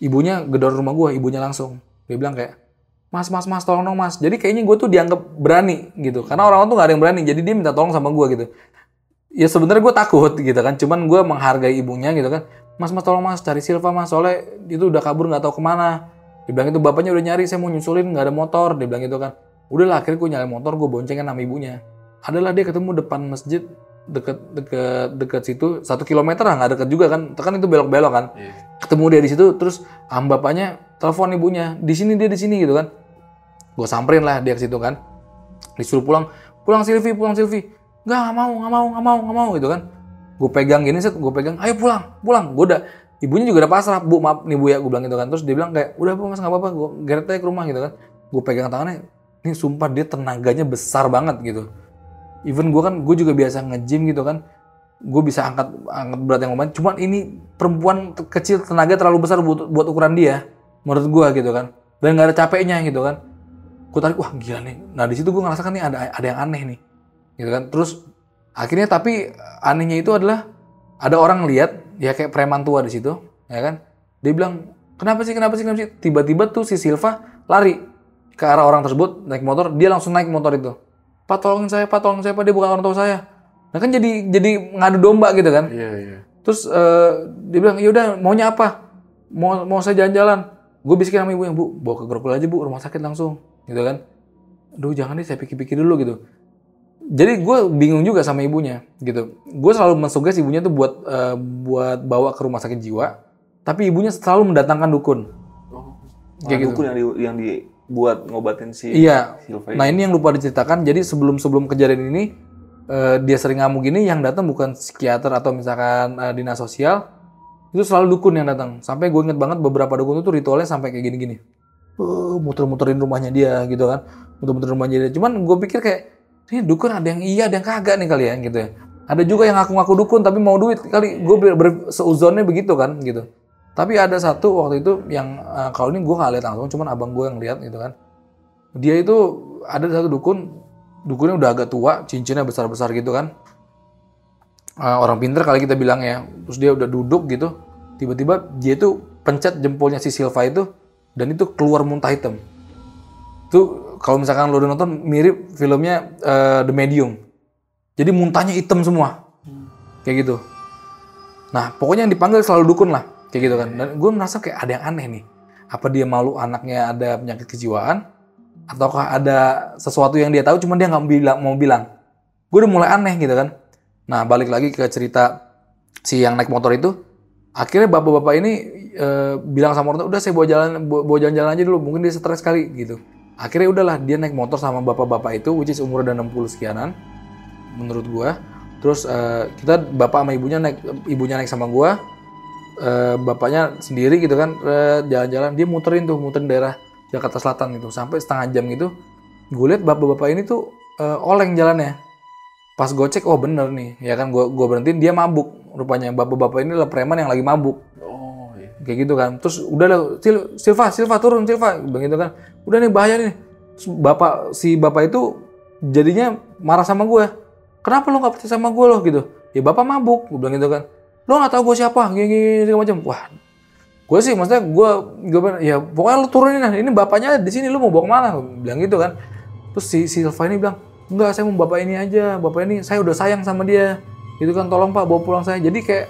Ibunya 0.00 0.44
gedor 0.44 0.76
rumah 0.76 0.92
gue, 0.92 1.16
ibunya 1.16 1.40
langsung. 1.40 1.80
Dia 2.08 2.16
bilang 2.20 2.36
kayak, 2.36 2.64
Mas, 3.14 3.30
mas, 3.30 3.46
mas, 3.46 3.62
tolong 3.62 3.86
dong 3.86 3.94
mas. 3.94 4.18
Jadi 4.18 4.42
kayaknya 4.42 4.66
gue 4.66 4.74
tuh 4.74 4.90
dianggap 4.90 5.38
berani 5.38 5.94
gitu. 5.94 6.26
Karena 6.26 6.50
orang-orang 6.50 6.66
tuh 6.66 6.76
gak 6.82 6.86
ada 6.90 6.92
yang 6.98 7.02
berani. 7.06 7.20
Jadi 7.22 7.40
dia 7.46 7.54
minta 7.54 7.70
tolong 7.70 7.94
sama 7.94 8.10
gue 8.10 8.26
gitu. 8.34 8.44
Ya 9.34 9.50
sebenarnya 9.50 9.82
gue 9.82 9.94
takut 9.94 10.32
gitu 10.38 10.60
kan. 10.62 10.78
Cuman 10.78 11.10
gue 11.10 11.20
menghargai 11.26 11.74
ibunya 11.74 12.14
gitu 12.14 12.30
kan. 12.30 12.46
Mas, 12.78 12.90
mas, 12.90 13.02
tolong 13.02 13.22
mas, 13.22 13.42
cari 13.42 13.58
Silva 13.58 13.90
mas. 13.90 14.10
Soalnya 14.10 14.46
itu 14.70 14.86
udah 14.86 15.02
kabur 15.02 15.26
nggak 15.26 15.42
tahu 15.42 15.58
ke 15.58 15.62
mana. 15.62 16.10
Dia 16.46 16.52
bilang 16.54 16.70
itu 16.70 16.78
bapaknya 16.78 17.10
udah 17.10 17.24
nyari, 17.34 17.44
saya 17.50 17.58
mau 17.58 17.70
nyusulin 17.70 18.14
nggak 18.14 18.30
ada 18.30 18.34
motor. 18.34 18.78
Dia 18.78 18.86
bilang 18.86 19.02
gitu 19.02 19.18
kan. 19.18 19.34
Udahlah 19.70 20.02
akhirnya 20.02 20.18
gue 20.22 20.28
nyari 20.38 20.46
motor, 20.46 20.72
gue 20.78 20.88
boncengin 20.88 21.26
sama 21.26 21.40
ibunya. 21.42 21.82
Adalah 22.22 22.54
dia 22.54 22.64
ketemu 22.64 23.04
depan 23.04 23.20
masjid 23.26 23.62
deket 24.04 24.36
deket 24.52 25.08
deket 25.16 25.42
situ 25.48 25.66
satu 25.80 26.04
kilometer 26.04 26.44
lah 26.44 26.60
nggak 26.60 26.70
deket 26.76 26.88
juga 26.92 27.08
kan 27.08 27.32
kan 27.32 27.56
itu 27.56 27.64
belok 27.64 27.88
belok 27.88 28.12
kan 28.12 28.24
ketemu 28.76 29.04
dia 29.08 29.20
di 29.24 29.30
situ 29.32 29.56
terus 29.56 29.80
am 30.12 30.28
bapaknya 30.28 30.76
telepon 31.00 31.32
ibunya 31.32 31.72
di 31.80 31.96
sini 31.96 32.12
dia 32.20 32.28
di 32.28 32.36
sini 32.36 32.60
gitu 32.60 32.76
kan 32.76 32.92
gue 33.74 33.88
samperin 33.88 34.20
lah 34.20 34.44
dia 34.44 34.52
ke 34.52 34.60
situ 34.60 34.76
kan 34.76 35.00
disuruh 35.80 36.04
pulang 36.04 36.28
pulang 36.68 36.84
Silvi 36.84 37.16
pulang 37.16 37.32
Silvi 37.32 37.64
nggak 38.04 38.20
nggak 38.20 38.34
mau 38.36 38.52
nggak 38.52 38.72
mau 38.72 38.86
nggak 38.92 39.04
mau 39.04 39.18
nggak 39.24 39.36
mau 39.36 39.50
gitu 39.56 39.68
kan. 39.72 39.80
Gue 40.34 40.50
pegang 40.52 40.82
gini 40.84 40.98
set 41.00 41.16
gue 41.16 41.32
pegang 41.32 41.56
ayo 41.60 41.74
pulang 41.76 42.02
pulang. 42.20 42.52
Gue 42.52 42.64
udah 42.68 42.80
ibunya 43.24 43.48
juga 43.48 43.64
udah 43.64 43.72
pasrah 43.72 44.00
bu 44.04 44.20
maaf 44.20 44.44
nih 44.44 44.56
bu 44.60 44.66
ya 44.68 44.76
gue 44.78 44.90
bilang 44.92 45.04
gitu 45.08 45.16
kan. 45.16 45.26
Terus 45.32 45.42
dia 45.42 45.54
bilang 45.56 45.70
kayak 45.72 45.96
udah 45.96 46.12
bu 46.12 46.22
mas 46.28 46.38
nggak 46.38 46.52
apa-apa 46.52 46.68
gue 46.76 46.88
geret 47.08 47.24
aja 47.28 47.38
ke 47.40 47.46
rumah 47.48 47.64
gitu 47.64 47.80
kan. 47.80 47.92
Gue 48.28 48.42
pegang 48.44 48.68
tangannya 48.68 49.08
ini 49.44 49.54
sumpah 49.56 49.88
dia 49.88 50.04
tenaganya 50.04 50.64
besar 50.68 51.08
banget 51.08 51.40
gitu. 51.44 51.72
Even 52.44 52.68
gue 52.68 52.82
kan 52.84 52.94
gue 53.00 53.14
juga 53.16 53.32
biasa 53.32 53.64
nge-gym 53.64 54.12
gitu 54.12 54.20
kan. 54.20 54.44
Gue 55.00 55.22
bisa 55.24 55.48
angkat 55.48 55.72
angkat 55.88 56.20
berat 56.28 56.40
yang 56.44 56.52
lumayan. 56.52 56.72
Cuman 56.76 56.94
ini 57.00 57.40
perempuan 57.56 58.12
kecil 58.28 58.60
tenaga 58.64 59.00
terlalu 59.00 59.24
besar 59.24 59.40
buat, 59.40 59.68
buat 59.68 59.86
ukuran 59.88 60.12
dia 60.12 60.44
menurut 60.84 61.08
gue 61.08 61.26
gitu 61.40 61.50
kan. 61.56 61.72
Dan 62.04 62.20
nggak 62.20 62.32
ada 62.32 62.36
capeknya 62.36 62.84
gitu 62.84 63.00
kan. 63.00 63.24
Gue 63.88 64.00
tarik 64.02 64.20
wah 64.20 64.28
gila 64.36 64.60
nih. 64.60 64.76
Nah 64.92 65.08
di 65.08 65.14
situ 65.16 65.32
gue 65.32 65.40
ngerasakan 65.40 65.72
nih 65.72 65.82
ada 65.88 65.96
ada 66.12 66.26
yang 66.26 66.40
aneh 66.44 66.62
nih 66.74 66.78
gitu 67.38 67.50
kan 67.50 67.70
terus 67.70 68.02
akhirnya 68.54 68.86
tapi 68.86 69.34
anehnya 69.60 69.98
itu 69.98 70.10
adalah 70.14 70.46
ada 70.98 71.16
orang 71.18 71.46
lihat 71.50 71.82
ya 71.98 72.14
kayak 72.14 72.30
preman 72.30 72.62
tua 72.62 72.82
di 72.86 72.90
situ 72.94 73.18
ya 73.50 73.60
kan 73.60 73.82
dia 74.22 74.32
bilang 74.32 74.74
kenapa 74.96 75.26
sih 75.26 75.34
kenapa 75.34 75.54
sih 75.58 75.64
kenapa 75.66 75.78
sih 75.84 75.88
tiba-tiba 75.98 76.48
tuh 76.50 76.62
si 76.62 76.78
Silva 76.78 77.42
lari 77.50 77.82
ke 78.34 78.44
arah 78.46 78.66
orang 78.66 78.86
tersebut 78.86 79.26
naik 79.26 79.42
motor 79.42 79.74
dia 79.74 79.90
langsung 79.90 80.14
naik 80.14 80.30
motor 80.30 80.54
itu 80.54 80.72
pak 81.26 81.42
tolongin 81.42 81.70
saya 81.70 81.84
pak 81.90 82.00
tolongin 82.02 82.24
saya 82.26 82.34
pak 82.34 82.44
dia 82.46 82.54
bukan 82.54 82.78
orang 82.78 82.84
tua 82.84 82.94
saya 82.94 83.26
nah 83.74 83.78
kan 83.82 83.90
jadi 83.90 84.30
jadi 84.30 84.50
ngadu 84.78 84.98
domba 85.02 85.34
gitu 85.34 85.50
kan 85.50 85.66
Iya, 85.70 85.90
iya. 85.98 86.18
Terus 86.44 86.68
eh, 86.68 87.10
dia 87.50 87.58
bilang, 87.58 87.80
ya 87.80 87.88
udah 87.88 88.20
maunya 88.20 88.52
apa? 88.52 88.84
Mau 89.32 89.64
mau 89.64 89.80
saya 89.80 90.04
jalan-jalan. 90.04 90.52
Gue 90.84 90.96
bisikin 91.00 91.24
sama 91.24 91.32
ibu 91.32 91.48
yang 91.48 91.56
bu, 91.56 91.72
bawa 91.80 91.96
ke 91.96 92.04
Grokul 92.04 92.36
aja 92.36 92.44
bu, 92.44 92.60
rumah 92.60 92.76
sakit 92.76 93.00
langsung, 93.00 93.40
gitu 93.64 93.80
kan? 93.80 94.04
Aduh 94.76 94.92
jangan 94.92 95.16
deh, 95.16 95.24
saya 95.24 95.40
pikir-pikir 95.40 95.80
dulu 95.80 95.96
gitu. 95.96 96.14
Jadi 97.04 97.44
gue 97.44 97.56
bingung 97.68 98.00
juga 98.00 98.24
sama 98.24 98.40
ibunya, 98.40 98.80
gitu. 99.04 99.36
Gue 99.44 99.72
selalu 99.76 100.08
mensuges 100.08 100.40
ibunya 100.40 100.64
tuh 100.64 100.72
buat 100.72 101.04
eh, 101.04 101.36
buat 101.36 102.00
bawa 102.00 102.32
ke 102.32 102.40
rumah 102.40 102.64
sakit 102.64 102.80
jiwa, 102.80 103.20
tapi 103.60 103.92
ibunya 103.92 104.08
selalu 104.08 104.56
mendatangkan 104.56 104.88
dukun. 104.88 105.20
Kayak 106.48 106.60
gitu. 106.64 106.70
dukun 106.72 106.84
yang, 106.88 106.96
di, 106.96 107.04
yang 107.20 107.34
dibuat 107.36 108.28
ngobatin 108.28 108.72
si 108.72 108.92
Iya. 108.92 109.36
Silva 109.44 109.76
Nah 109.76 109.84
ini 109.88 110.08
yang 110.08 110.12
lupa 110.16 110.32
diceritakan. 110.32 110.84
Jadi 110.84 111.04
sebelum 111.04 111.36
sebelum 111.36 111.68
kejadian 111.68 112.08
ini 112.08 112.32
eh, 112.88 113.16
dia 113.20 113.36
sering 113.36 113.60
ngamuk 113.60 113.84
gini, 113.84 114.08
yang 114.08 114.24
datang 114.24 114.48
bukan 114.48 114.72
psikiater 114.72 115.28
atau 115.28 115.52
misalkan 115.52 116.16
eh, 116.16 116.32
dinas 116.32 116.56
sosial, 116.56 117.04
itu 117.76 117.84
selalu 117.84 118.16
dukun 118.16 118.40
yang 118.40 118.48
datang. 118.48 118.80
Sampai 118.80 119.12
gue 119.12 119.20
inget 119.28 119.36
banget 119.36 119.60
beberapa 119.60 119.92
dukun 120.00 120.24
itu 120.24 120.32
ritualnya 120.32 120.64
sampai 120.64 120.88
kayak 120.88 121.04
gini-gini. 121.04 121.36
Eh, 122.00 122.36
muter-muterin 122.40 122.96
rumahnya 122.96 123.28
dia 123.28 123.60
gitu 123.68 123.92
kan, 123.92 124.08
muter-muterin 124.40 124.72
rumahnya 124.72 124.96
dia. 125.04 125.10
Cuman 125.12 125.44
gue 125.44 125.56
pikir 125.68 125.84
kayak 125.84 126.00
ini 126.52 126.60
dukun 126.64 126.92
ada 126.92 127.06
yang 127.06 127.20
iya, 127.24 127.48
ada 127.48 127.56
yang 127.60 127.66
kagak 127.66 127.96
nih 128.00 128.08
kalian 128.08 128.36
gitu 128.44 128.58
ya. 128.60 128.68
Ada 129.04 129.22
juga 129.28 129.44
yang 129.44 129.56
ngaku-ngaku 129.60 129.92
dukun 130.00 130.20
tapi 130.24 130.38
mau 130.40 130.56
duit 130.56 130.80
kali. 130.80 131.20
Gue 131.20 131.36
ber, 131.52 131.92
seuzonnya 131.92 132.44
begitu 132.44 132.72
kan 132.76 132.96
gitu. 133.04 133.28
Tapi 133.74 133.98
ada 133.98 134.16
satu 134.16 134.64
waktu 134.64 134.80
itu 134.80 135.04
yang 135.12 135.40
eh, 135.40 135.70
kalau 135.72 135.92
ini 135.92 136.00
gue 136.04 136.14
nggak 136.14 136.30
lihat 136.38 136.44
langsung, 136.44 136.68
cuman 136.72 136.86
abang 136.92 137.10
gue 137.12 137.24
yang 137.28 137.38
lihat 137.40 137.58
gitu 137.60 137.76
kan 137.80 137.92
dia 138.74 138.98
itu 138.98 139.14
ada 139.70 139.86
satu 139.86 140.10
dukun 140.10 140.50
dukunnya 141.06 141.38
udah 141.38 141.50
agak 141.54 141.70
tua 141.70 142.02
cincinnya 142.10 142.42
besar 142.42 142.66
besar 142.66 142.90
gitu 142.90 143.14
kan 143.14 143.30
Eh, 144.74 144.82
orang 144.98 145.22
pinter 145.22 145.46
kali 145.46 145.62
kita 145.62 145.78
bilang 145.78 146.02
ya 146.02 146.26
terus 146.42 146.58
dia 146.58 146.74
udah 146.74 146.90
duduk 146.90 147.30
gitu 147.30 147.62
tiba-tiba 147.94 148.42
dia 148.58 148.74
itu 148.74 148.98
pencet 149.22 149.62
jempolnya 149.62 150.02
si 150.02 150.10
Silva 150.10 150.42
itu 150.42 150.66
dan 151.14 151.30
itu 151.30 151.46
keluar 151.54 151.86
muntah 151.86 152.10
hitam 152.10 152.42
itu 153.54 153.60
kalau 154.02 154.18
misalkan 154.18 154.50
lo 154.50 154.58
udah 154.58 154.74
nonton 154.74 155.06
mirip 155.06 155.54
filmnya 155.54 156.18
eh, 156.18 156.60
The 156.66 156.74
Medium 156.74 157.14
jadi 157.94 158.10
muntahnya 158.10 158.58
hitam 158.58 158.82
semua 158.82 159.22
kayak 160.02 160.26
gitu 160.26 160.42
Nah, 161.54 161.70
pokoknya 161.78 162.02
yang 162.10 162.12
dipanggil 162.12 162.42
selalu 162.42 162.74
dukun 162.74 162.90
lah, 162.90 163.06
kayak 163.30 163.42
gitu 163.46 163.54
kan. 163.54 163.68
Dan 163.78 163.88
gue 163.94 164.10
merasa 164.10 164.42
kayak 164.42 164.58
ada 164.58 164.70
yang 164.74 164.84
aneh 164.90 165.06
nih. 165.06 165.22
Apa 165.70 165.86
dia 165.86 166.02
malu 166.02 166.34
anaknya 166.34 166.90
ada 166.90 167.14
penyakit 167.22 167.46
kejiwaan? 167.46 168.10
Ataukah 168.66 169.14
ada 169.14 169.38
sesuatu 169.78 170.18
yang 170.18 170.34
dia 170.34 170.42
tahu 170.42 170.58
cuma 170.58 170.74
dia 170.74 170.90
nggak 170.90 171.38
mau 171.38 171.54
bilang? 171.54 171.94
Gue 172.50 172.66
udah 172.66 172.70
mulai 172.74 172.90
aneh 172.90 173.14
gitu 173.22 173.38
kan. 173.38 173.54
Nah, 174.10 174.26
balik 174.26 174.50
lagi 174.50 174.74
ke 174.74 174.82
cerita 174.90 175.46
si 176.02 176.26
yang 176.26 176.34
naik 176.34 176.50
motor 176.50 176.74
itu. 176.74 176.90
Akhirnya 177.54 177.86
bapak-bapak 177.86 178.34
ini 178.34 178.52
eh, 178.98 179.38
bilang 179.38 179.78
sama 179.78 179.94
orang 179.94 180.10
udah 180.10 180.18
saya 180.18 180.34
bawa 180.34 180.46
jalan 180.50 180.70
bawa 180.90 181.18
jalan-jalan 181.22 181.54
aja 181.54 181.62
dulu, 181.62 181.78
mungkin 181.78 182.02
dia 182.02 182.10
stres 182.10 182.42
kali 182.42 182.66
gitu. 182.74 182.98
Akhirnya 183.34 183.68
udahlah 183.70 183.96
dia 183.98 184.14
naik 184.14 184.34
motor 184.34 184.56
sama 184.56 184.78
bapak-bapak 184.78 185.42
itu, 185.42 185.50
which 185.50 185.70
is 185.70 185.82
umur 185.82 186.06
udah 186.06 186.14
60 186.14 186.54
sekianan, 186.54 186.94
menurut 187.74 188.06
gua. 188.06 188.30
Terus 188.78 189.08
eh, 189.08 189.50
kita 189.58 189.80
bapak 189.80 190.22
sama 190.22 190.32
ibunya 190.36 190.58
naik 190.62 190.78
ibunya 191.10 191.40
naik 191.40 191.50
sama 191.50 191.66
gua, 191.66 191.98
eh, 192.78 193.16
bapaknya 193.18 193.78
sendiri 193.82 194.18
gitu 194.22 194.34
kan 194.34 194.54
eh, 194.62 194.98
jalan-jalan 195.06 195.50
dia 195.54 195.66
muterin 195.66 196.04
tuh 196.06 196.18
muterin 196.18 196.46
daerah 196.46 196.74
Jakarta 197.14 197.38
Selatan 197.38 197.78
gitu 197.78 197.94
sampai 197.94 198.18
setengah 198.18 198.50
jam 198.50 198.64
gitu. 198.70 198.90
Gue 199.52 199.66
lihat 199.70 199.86
bapak-bapak 199.86 200.28
ini 200.34 200.42
tuh 200.42 200.74
eh, 200.98 201.18
oleng 201.22 201.54
jalannya. 201.54 201.94
Pas 202.74 202.90
gue 202.90 203.06
cek, 203.06 203.22
oh 203.30 203.38
bener 203.38 203.70
nih, 203.70 203.94
ya 204.02 204.18
kan 204.18 204.34
gue 204.34 204.50
gue 204.50 204.66
berhentiin 204.66 204.98
dia 204.98 205.14
mabuk. 205.14 205.46
Rupanya 205.78 206.10
bapak-bapak 206.10 206.66
ini 206.66 206.74
adalah 206.74 206.90
preman 206.90 207.22
yang 207.22 207.30
lagi 207.30 207.42
mabuk. 207.46 207.78
Kayak 208.84 209.08
gitu 209.08 209.16
kan. 209.16 209.40
Terus 209.40 209.64
udah 209.64 209.86
lah 209.88 210.00
Sil- 210.20 210.54
Silva 210.60 210.92
Silva 210.92 211.16
turun 211.18 211.48
Silva. 211.48 211.80
Begitu 211.80 212.14
kan 212.14 212.36
udah 212.68 212.78
nih 212.78 212.92
bahaya 212.92 213.14
nih. 213.18 213.34
Terus 213.74 213.86
bapak 213.90 214.52
si 214.54 214.76
bapak 214.76 215.08
itu 215.10 215.40
jadinya 215.82 216.38
marah 216.62 216.86
sama 216.86 217.02
gue 217.08 217.26
kenapa 217.82 218.08
lo 218.12 218.22
nggak 218.22 218.38
percaya 218.38 218.52
sama 218.54 218.68
gue 218.70 218.84
lo 218.86 218.96
gitu. 219.02 219.20
Ya 219.56 219.60
bapak 219.64 219.82
mabuk 219.82 220.30
gue 220.30 220.38
bilang 220.38 220.54
gitu 220.54 220.68
kan. 220.70 220.86
Lo 221.24 221.40
nggak 221.40 221.52
tahu 221.56 221.72
gue 221.72 221.76
siapa 221.80 222.12
gini 222.12 222.26
gini 222.28 222.62
segala 222.68 222.80
macam. 222.84 222.98
Wah 223.08 223.22
gue 224.04 224.18
sih 224.20 224.36
maksudnya 224.36 224.60
gue 224.60 224.90
gue 225.32 225.40
ya 225.64 225.80
pokoknya 225.80 226.16
lo 226.20 226.28
turunin 226.28 226.60
lah. 226.60 226.72
Ini 226.76 226.90
bapaknya 226.92 227.40
di 227.40 227.50
sini 227.50 227.72
lo 227.72 227.80
mau 227.80 227.88
bawa 227.88 228.04
ke 228.04 228.10
mana? 228.12 228.28
Gua 228.36 228.44
bilang 228.60 228.78
gitu 228.84 228.96
kan. 229.00 229.16
Terus 229.74 229.86
si 229.90 230.06
Silva 230.06 230.44
ini 230.46 230.60
bilang 230.60 230.76
enggak 231.10 231.34
saya 231.34 231.44
mau 231.48 231.56
bapak 231.66 231.78
ini 231.82 231.96
aja. 231.96 232.36
Bapak 232.38 232.60
ini 232.68 232.84
saya 232.84 233.00
udah 233.00 233.16
sayang 233.16 233.42
sama 233.42 233.64
dia. 233.64 233.98
Gitu 234.38 234.50
kan 234.52 234.66
tolong 234.70 234.92
pak 234.92 235.08
bawa 235.08 235.20
pulang 235.24 235.44
saya. 235.46 235.58
Jadi 235.58 235.82
kayak 235.82 236.06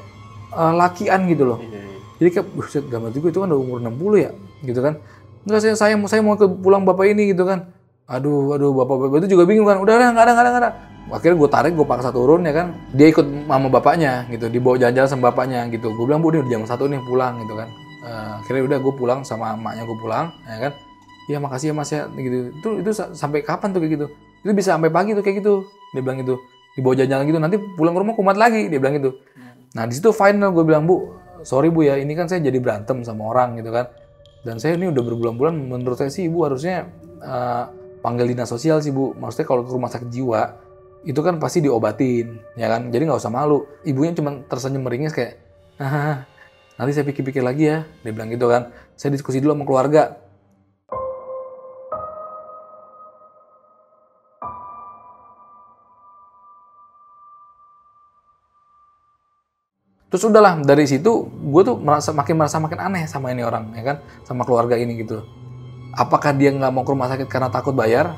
eh, 0.52 0.72
lakian 0.74 1.20
gitu 1.30 1.44
loh. 1.48 1.58
Iya. 1.62 1.73
Jadi 2.18 2.29
kayak, 2.31 2.46
buset, 2.55 2.85
dalam 2.87 3.11
hati 3.11 3.18
gue 3.18 3.31
itu 3.31 3.40
kan 3.42 3.48
udah 3.50 3.61
umur 3.61 3.79
60 3.83 4.16
ya, 4.22 4.31
gitu 4.62 4.81
kan. 4.81 4.94
Enggak, 5.44 5.61
saya, 5.61 5.74
saya, 5.77 5.94
mau- 5.98 6.09
saya 6.09 6.20
mau 6.24 6.38
ke 6.38 6.46
pulang 6.46 6.87
bapak 6.87 7.11
ini 7.11 7.35
gitu 7.35 7.44
kan. 7.44 7.68
Aduh, 8.05 8.53
aduh, 8.55 8.70
bapak-bapak 8.72 9.24
itu 9.24 9.37
juga 9.37 9.44
bingung 9.48 9.64
kan. 9.64 9.81
Udah, 9.81 9.96
udah, 9.96 10.09
nggak 10.12 10.24
ada, 10.24 10.33
nggak 10.33 10.44
ada, 10.44 10.50
nggak 10.53 10.62
ada. 10.64 10.70
Akhirnya 11.12 11.37
gue 11.37 11.48
tarik, 11.53 11.72
gue 11.77 11.85
paksa 11.85 12.11
turun 12.12 12.44
ya 12.44 12.53
kan. 12.53 12.66
Dia 12.96 13.12
ikut 13.12 13.27
sama 13.44 13.68
bapaknya 13.68 14.24
gitu, 14.33 14.48
dibawa 14.48 14.77
jalan-jalan 14.81 15.09
sama 15.09 15.22
bapaknya 15.33 15.68
gitu. 15.68 15.92
Gue 15.92 16.05
bilang, 16.09 16.20
bu, 16.24 16.33
ini 16.33 16.44
udah 16.44 16.50
jam 16.53 16.62
satu 16.64 16.88
nih 16.88 17.00
pulang 17.05 17.44
gitu 17.44 17.55
kan. 17.57 17.68
Eh, 18.05 18.33
akhirnya 18.40 18.62
udah 18.68 18.79
gue 18.81 18.94
pulang 18.96 19.20
sama 19.24 19.57
emaknya 19.57 19.85
gue 19.85 19.98
pulang, 20.00 20.27
ya 20.44 20.59
kan. 20.68 20.72
Iya 21.24 21.38
makasih 21.40 21.72
ya 21.72 21.74
mas 21.77 21.88
ya, 21.88 22.05
gitu. 22.12 22.37
Itu 22.53 22.68
itu 22.85 22.90
sa- 22.92 23.12
sampai 23.16 23.40
kapan 23.40 23.72
tuh 23.72 23.81
kayak 23.81 23.92
gitu? 23.96 24.07
Itu 24.44 24.53
bisa 24.53 24.77
sampai 24.77 24.92
pagi 24.92 25.16
tuh 25.16 25.24
kayak 25.24 25.40
gitu. 25.40 25.64
Dia 25.96 26.00
bilang 26.05 26.20
gitu. 26.20 26.37
Dibawa 26.77 26.92
jalan-jalan 27.00 27.24
gitu, 27.29 27.38
nanti 27.40 27.57
pulang 27.77 27.92
ke 27.96 28.00
rumah 28.05 28.14
kumat 28.16 28.37
lagi. 28.37 28.68
Dia 28.68 28.77
bilang 28.77 28.96
gitu. 28.96 29.16
Nah 29.72 29.88
di 29.88 29.92
situ 29.96 30.12
final 30.12 30.53
gue 30.53 30.64
bilang 30.64 30.85
bu, 30.85 31.16
sorry 31.44 31.68
bu 31.68 31.87
ya, 31.87 32.00
ini 32.00 32.16
kan 32.16 32.26
saya 32.26 32.40
jadi 32.40 32.59
berantem 32.59 33.04
sama 33.04 33.28
orang 33.30 33.61
gitu 33.61 33.70
kan. 33.70 33.92
Dan 34.44 34.61
saya 34.61 34.76
ini 34.76 34.88
udah 34.88 35.02
berbulan-bulan, 35.04 35.54
menurut 35.57 35.96
saya 36.00 36.11
sih 36.12 36.28
ibu 36.28 36.44
harusnya 36.44 36.88
eh, 37.20 37.64
panggil 38.00 38.28
dinas 38.33 38.48
sosial 38.48 38.80
sih 38.80 38.90
bu. 38.90 39.12
Maksudnya 39.16 39.46
kalau 39.46 39.62
ke 39.64 39.70
rumah 39.72 39.92
sakit 39.92 40.09
jiwa 40.09 40.42
itu 41.04 41.20
kan 41.20 41.37
pasti 41.37 41.61
diobatin, 41.61 42.40
ya 42.57 42.72
kan. 42.72 42.88
Jadi 42.88 43.04
nggak 43.04 43.20
usah 43.20 43.33
malu. 43.33 43.68
Ibunya 43.85 44.16
cuma 44.16 44.40
tersenyum 44.48 44.88
meringis 44.88 45.12
kayak, 45.12 45.37
nanti 46.80 46.90
saya 46.96 47.04
pikir-pikir 47.04 47.44
lagi 47.44 47.68
ya. 47.68 47.85
Dia 48.00 48.12
bilang 48.16 48.33
gitu 48.33 48.48
kan. 48.48 48.72
Saya 48.96 49.12
diskusi 49.12 49.44
dulu 49.44 49.52
sama 49.52 49.64
keluarga. 49.68 50.23
Terus 60.14 60.31
udahlah 60.31 60.62
dari 60.62 60.87
situ 60.87 61.27
gue 61.27 61.62
tuh 61.66 61.74
merasa 61.74 62.14
makin 62.14 62.38
merasa 62.38 62.62
makin 62.62 62.79
aneh 62.79 63.03
sama 63.11 63.35
ini 63.35 63.42
orang 63.42 63.74
ya 63.74 63.83
kan 63.83 63.96
sama 64.22 64.46
keluarga 64.46 64.79
ini 64.79 65.03
gitu. 65.03 65.27
Apakah 65.90 66.31
dia 66.31 66.55
nggak 66.55 66.70
mau 66.70 66.87
ke 66.87 66.94
rumah 66.94 67.11
sakit 67.11 67.27
karena 67.27 67.50
takut 67.50 67.74
bayar? 67.74 68.14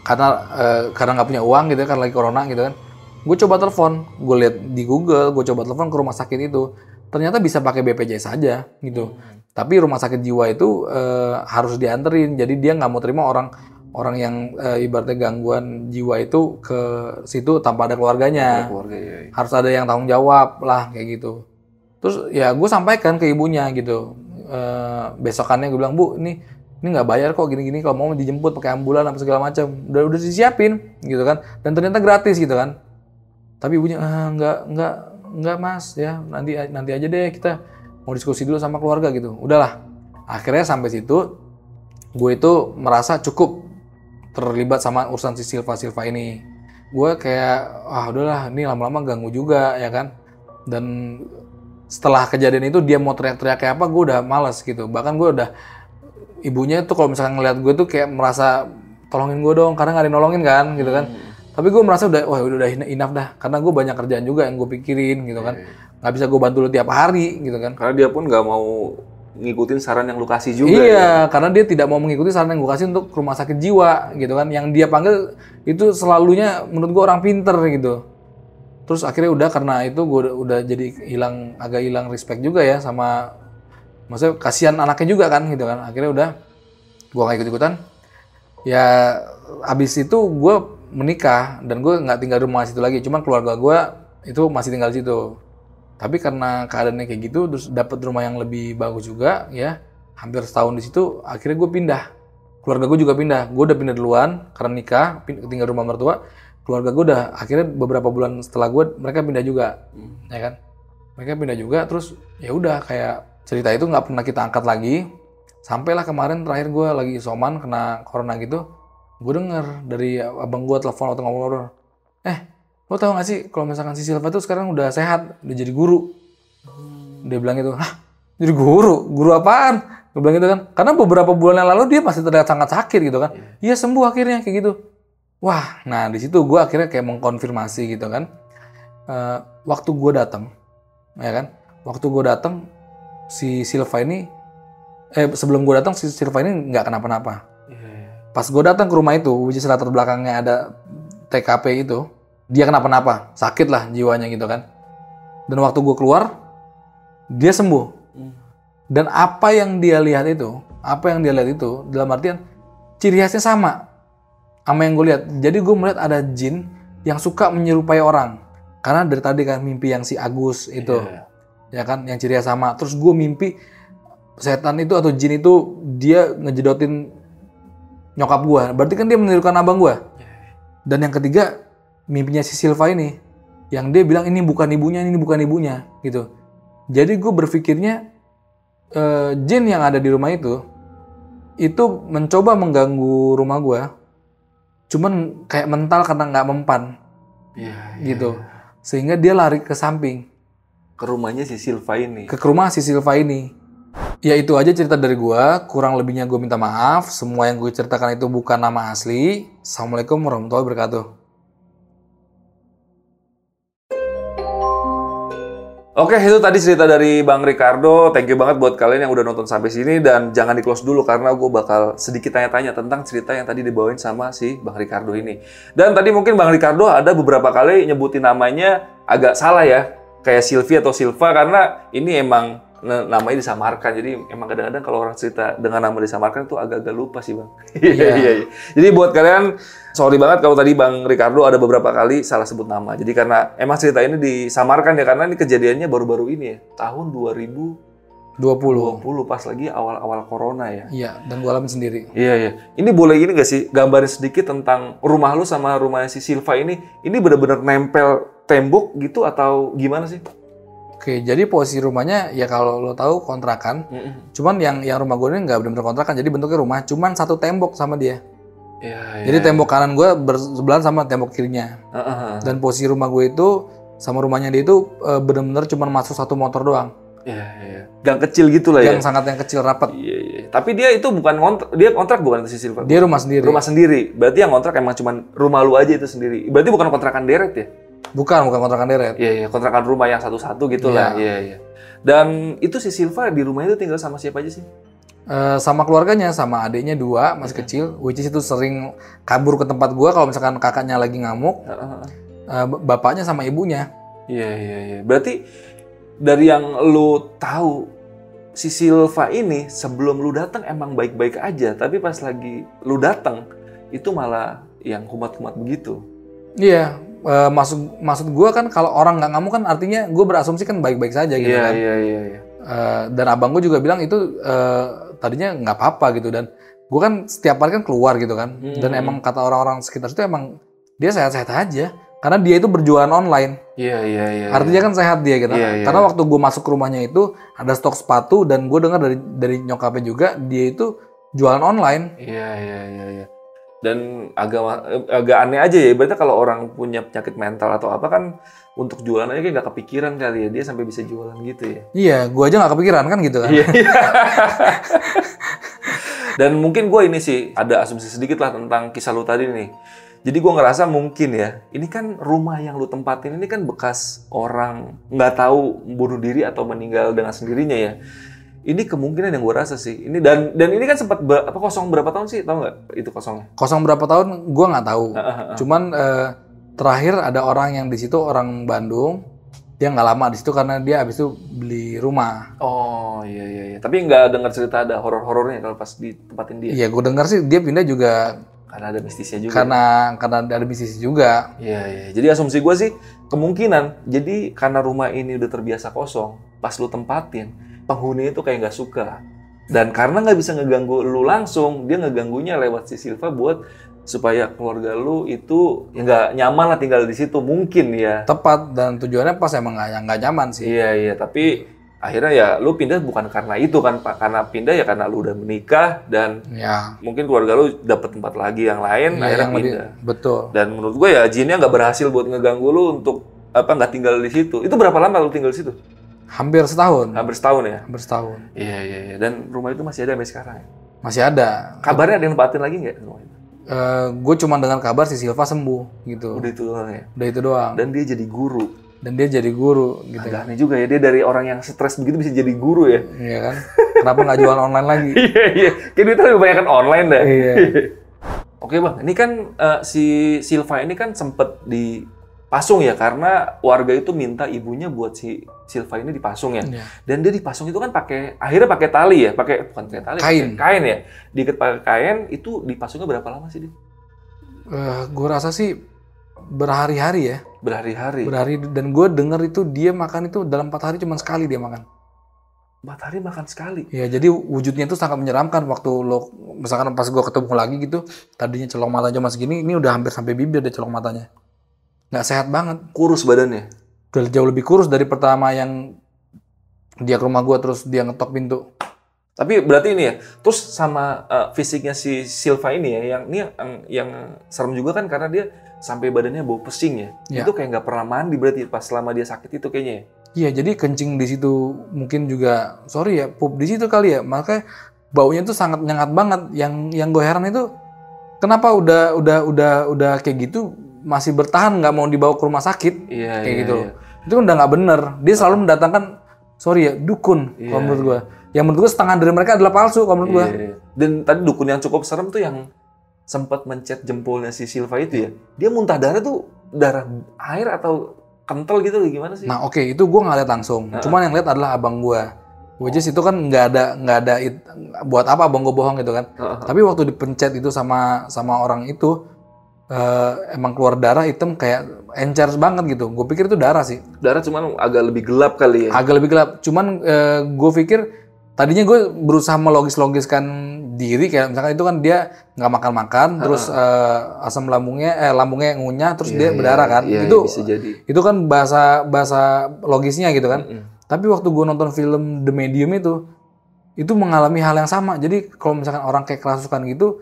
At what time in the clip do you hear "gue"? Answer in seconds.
3.20-3.36, 4.16-4.36, 5.36-5.44, 22.54-22.68, 25.70-25.78, 42.10-42.30, 46.90-47.14, 53.90-54.02, 55.18-55.28, 57.58-57.72, 59.42-59.52, 61.66-61.82, 63.58-63.72, 64.54-64.68, 66.30-66.40, 72.66-72.70, 76.90-77.02, 80.02-80.18, 87.14-87.22, 90.18-90.54, 91.86-92.02, 93.54-93.78, 101.60-101.70, 102.92-102.98, 103.52-103.68, 106.92-107.04, 108.72-108.96, 116.72-116.88, 119.20-119.32, 120.64-120.80, 130.10-130.20, 136.42-136.58, 139.94-140.10, 142.10-142.22, 145.62-145.74, 148.46-148.62, 155.82-155.96, 164.94-165.06, 165.58-165.74, 172.94-173.10, 178.46-178.62, 179.82-179.98, 187.22-187.30, 193.62-193.80, 206.28-206.36, 207.56-207.72, 221.34-221.50, 251.44-251.50, 265.16-265.32, 269.96-270.12, 273.08-273.32, 320.06-320.24, 323.50-323.62, 326.86-327.00, 336.20-336.36, 338.66-338.78, 352.28-352.44, 356.88-357.04, 360.36-360.52, 369.40-369.54, 374.52-374.66, 386.92-387.00, 392.60-392.74, 420.98-421.08, 434.10-434.34, 465.14-465.26, 468.90-469.06, 477.06-477.22, 487.46-487.56, 507.08-507.24, 518.02-518.18, 518.82-518.90, 520.34-520.46, 530.02-530.20, 532.02-532.18, 535.62-535.70, 543.10-543.26, 547.58-547.70, 548.84-549.08, 561.48-561.64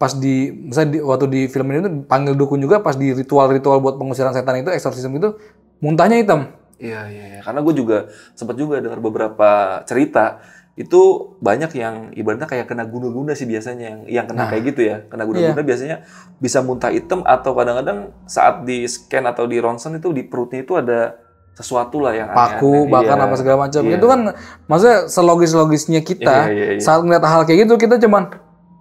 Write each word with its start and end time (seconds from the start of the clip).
pas 0.00 0.16
di, 0.16 0.48
misalnya 0.48 0.96
di, 0.96 0.98
waktu 1.04 1.26
di 1.28 1.40
film 1.46 1.68
ini 1.68 1.78
tuh 1.84 1.92
panggil 2.08 2.32
dukun 2.32 2.56
juga, 2.56 2.80
pas 2.80 2.96
di 2.96 3.12
ritual-ritual 3.12 3.84
buat 3.84 4.00
pengusiran 4.00 4.32
setan 4.32 4.56
itu, 4.56 4.72
eksorsisme 4.72 5.12
itu, 5.12 5.36
muntahnya 5.78 6.16
hitam. 6.16 6.48
Iya, 6.80 7.04
iya, 7.12 7.24
iya. 7.36 7.40
Karena 7.44 7.60
gue 7.60 7.74
juga 7.76 8.08
sempat 8.32 8.56
juga 8.56 8.80
dengar 8.80 8.96
beberapa 8.98 9.84
cerita 9.84 10.40
itu 10.74 11.36
banyak 11.36 11.76
yang 11.76 11.94
ibaratnya 12.16 12.48
kayak 12.48 12.64
kena 12.64 12.88
guna-guna 12.88 13.36
sih 13.36 13.44
biasanya 13.44 13.84
yang 13.84 14.00
yang 14.08 14.24
kena 14.24 14.48
Nah. 14.48 14.48
kayak 14.48 14.64
gitu 14.72 14.80
ya. 14.88 14.96
Kena 15.12 15.28
guna-guna 15.28 15.60
biasanya 15.60 15.96
bisa 16.40 16.64
muntah 16.64 16.88
hitam 16.88 17.20
atau 17.20 17.52
kadang-kadang 17.52 18.16
saat 18.24 18.64
di 18.64 18.88
scan 18.88 19.28
atau 19.28 19.44
di 19.44 19.60
ronsen 19.60 20.00
itu 20.00 20.08
di 20.16 20.24
perutnya 20.24 20.64
itu 20.64 20.72
ada 20.80 21.20
sesuatu 21.52 22.00
lah 22.00 22.16
yang 22.16 22.32
Paku, 22.32 22.88
aneh-aneh. 22.88 22.88
bahkan 22.88 23.16
Iya. 23.20 23.26
apa 23.28 23.34
segala 23.36 23.56
macam. 23.68 23.82
Iya. 23.84 23.96
Itu 24.00 24.06
kan, 24.08 24.20
maksudnya 24.64 24.98
selogis-logisnya 25.12 26.00
kita, 26.00 26.48
Iya, 26.48 26.52
iya, 26.56 26.66
iya. 26.72 26.80
saat 26.80 27.04
ngeliat 27.04 27.20
hal 27.28 27.44
kayak 27.44 27.68
gitu, 27.68 27.76
kita 27.76 28.00
cuman, 28.00 28.32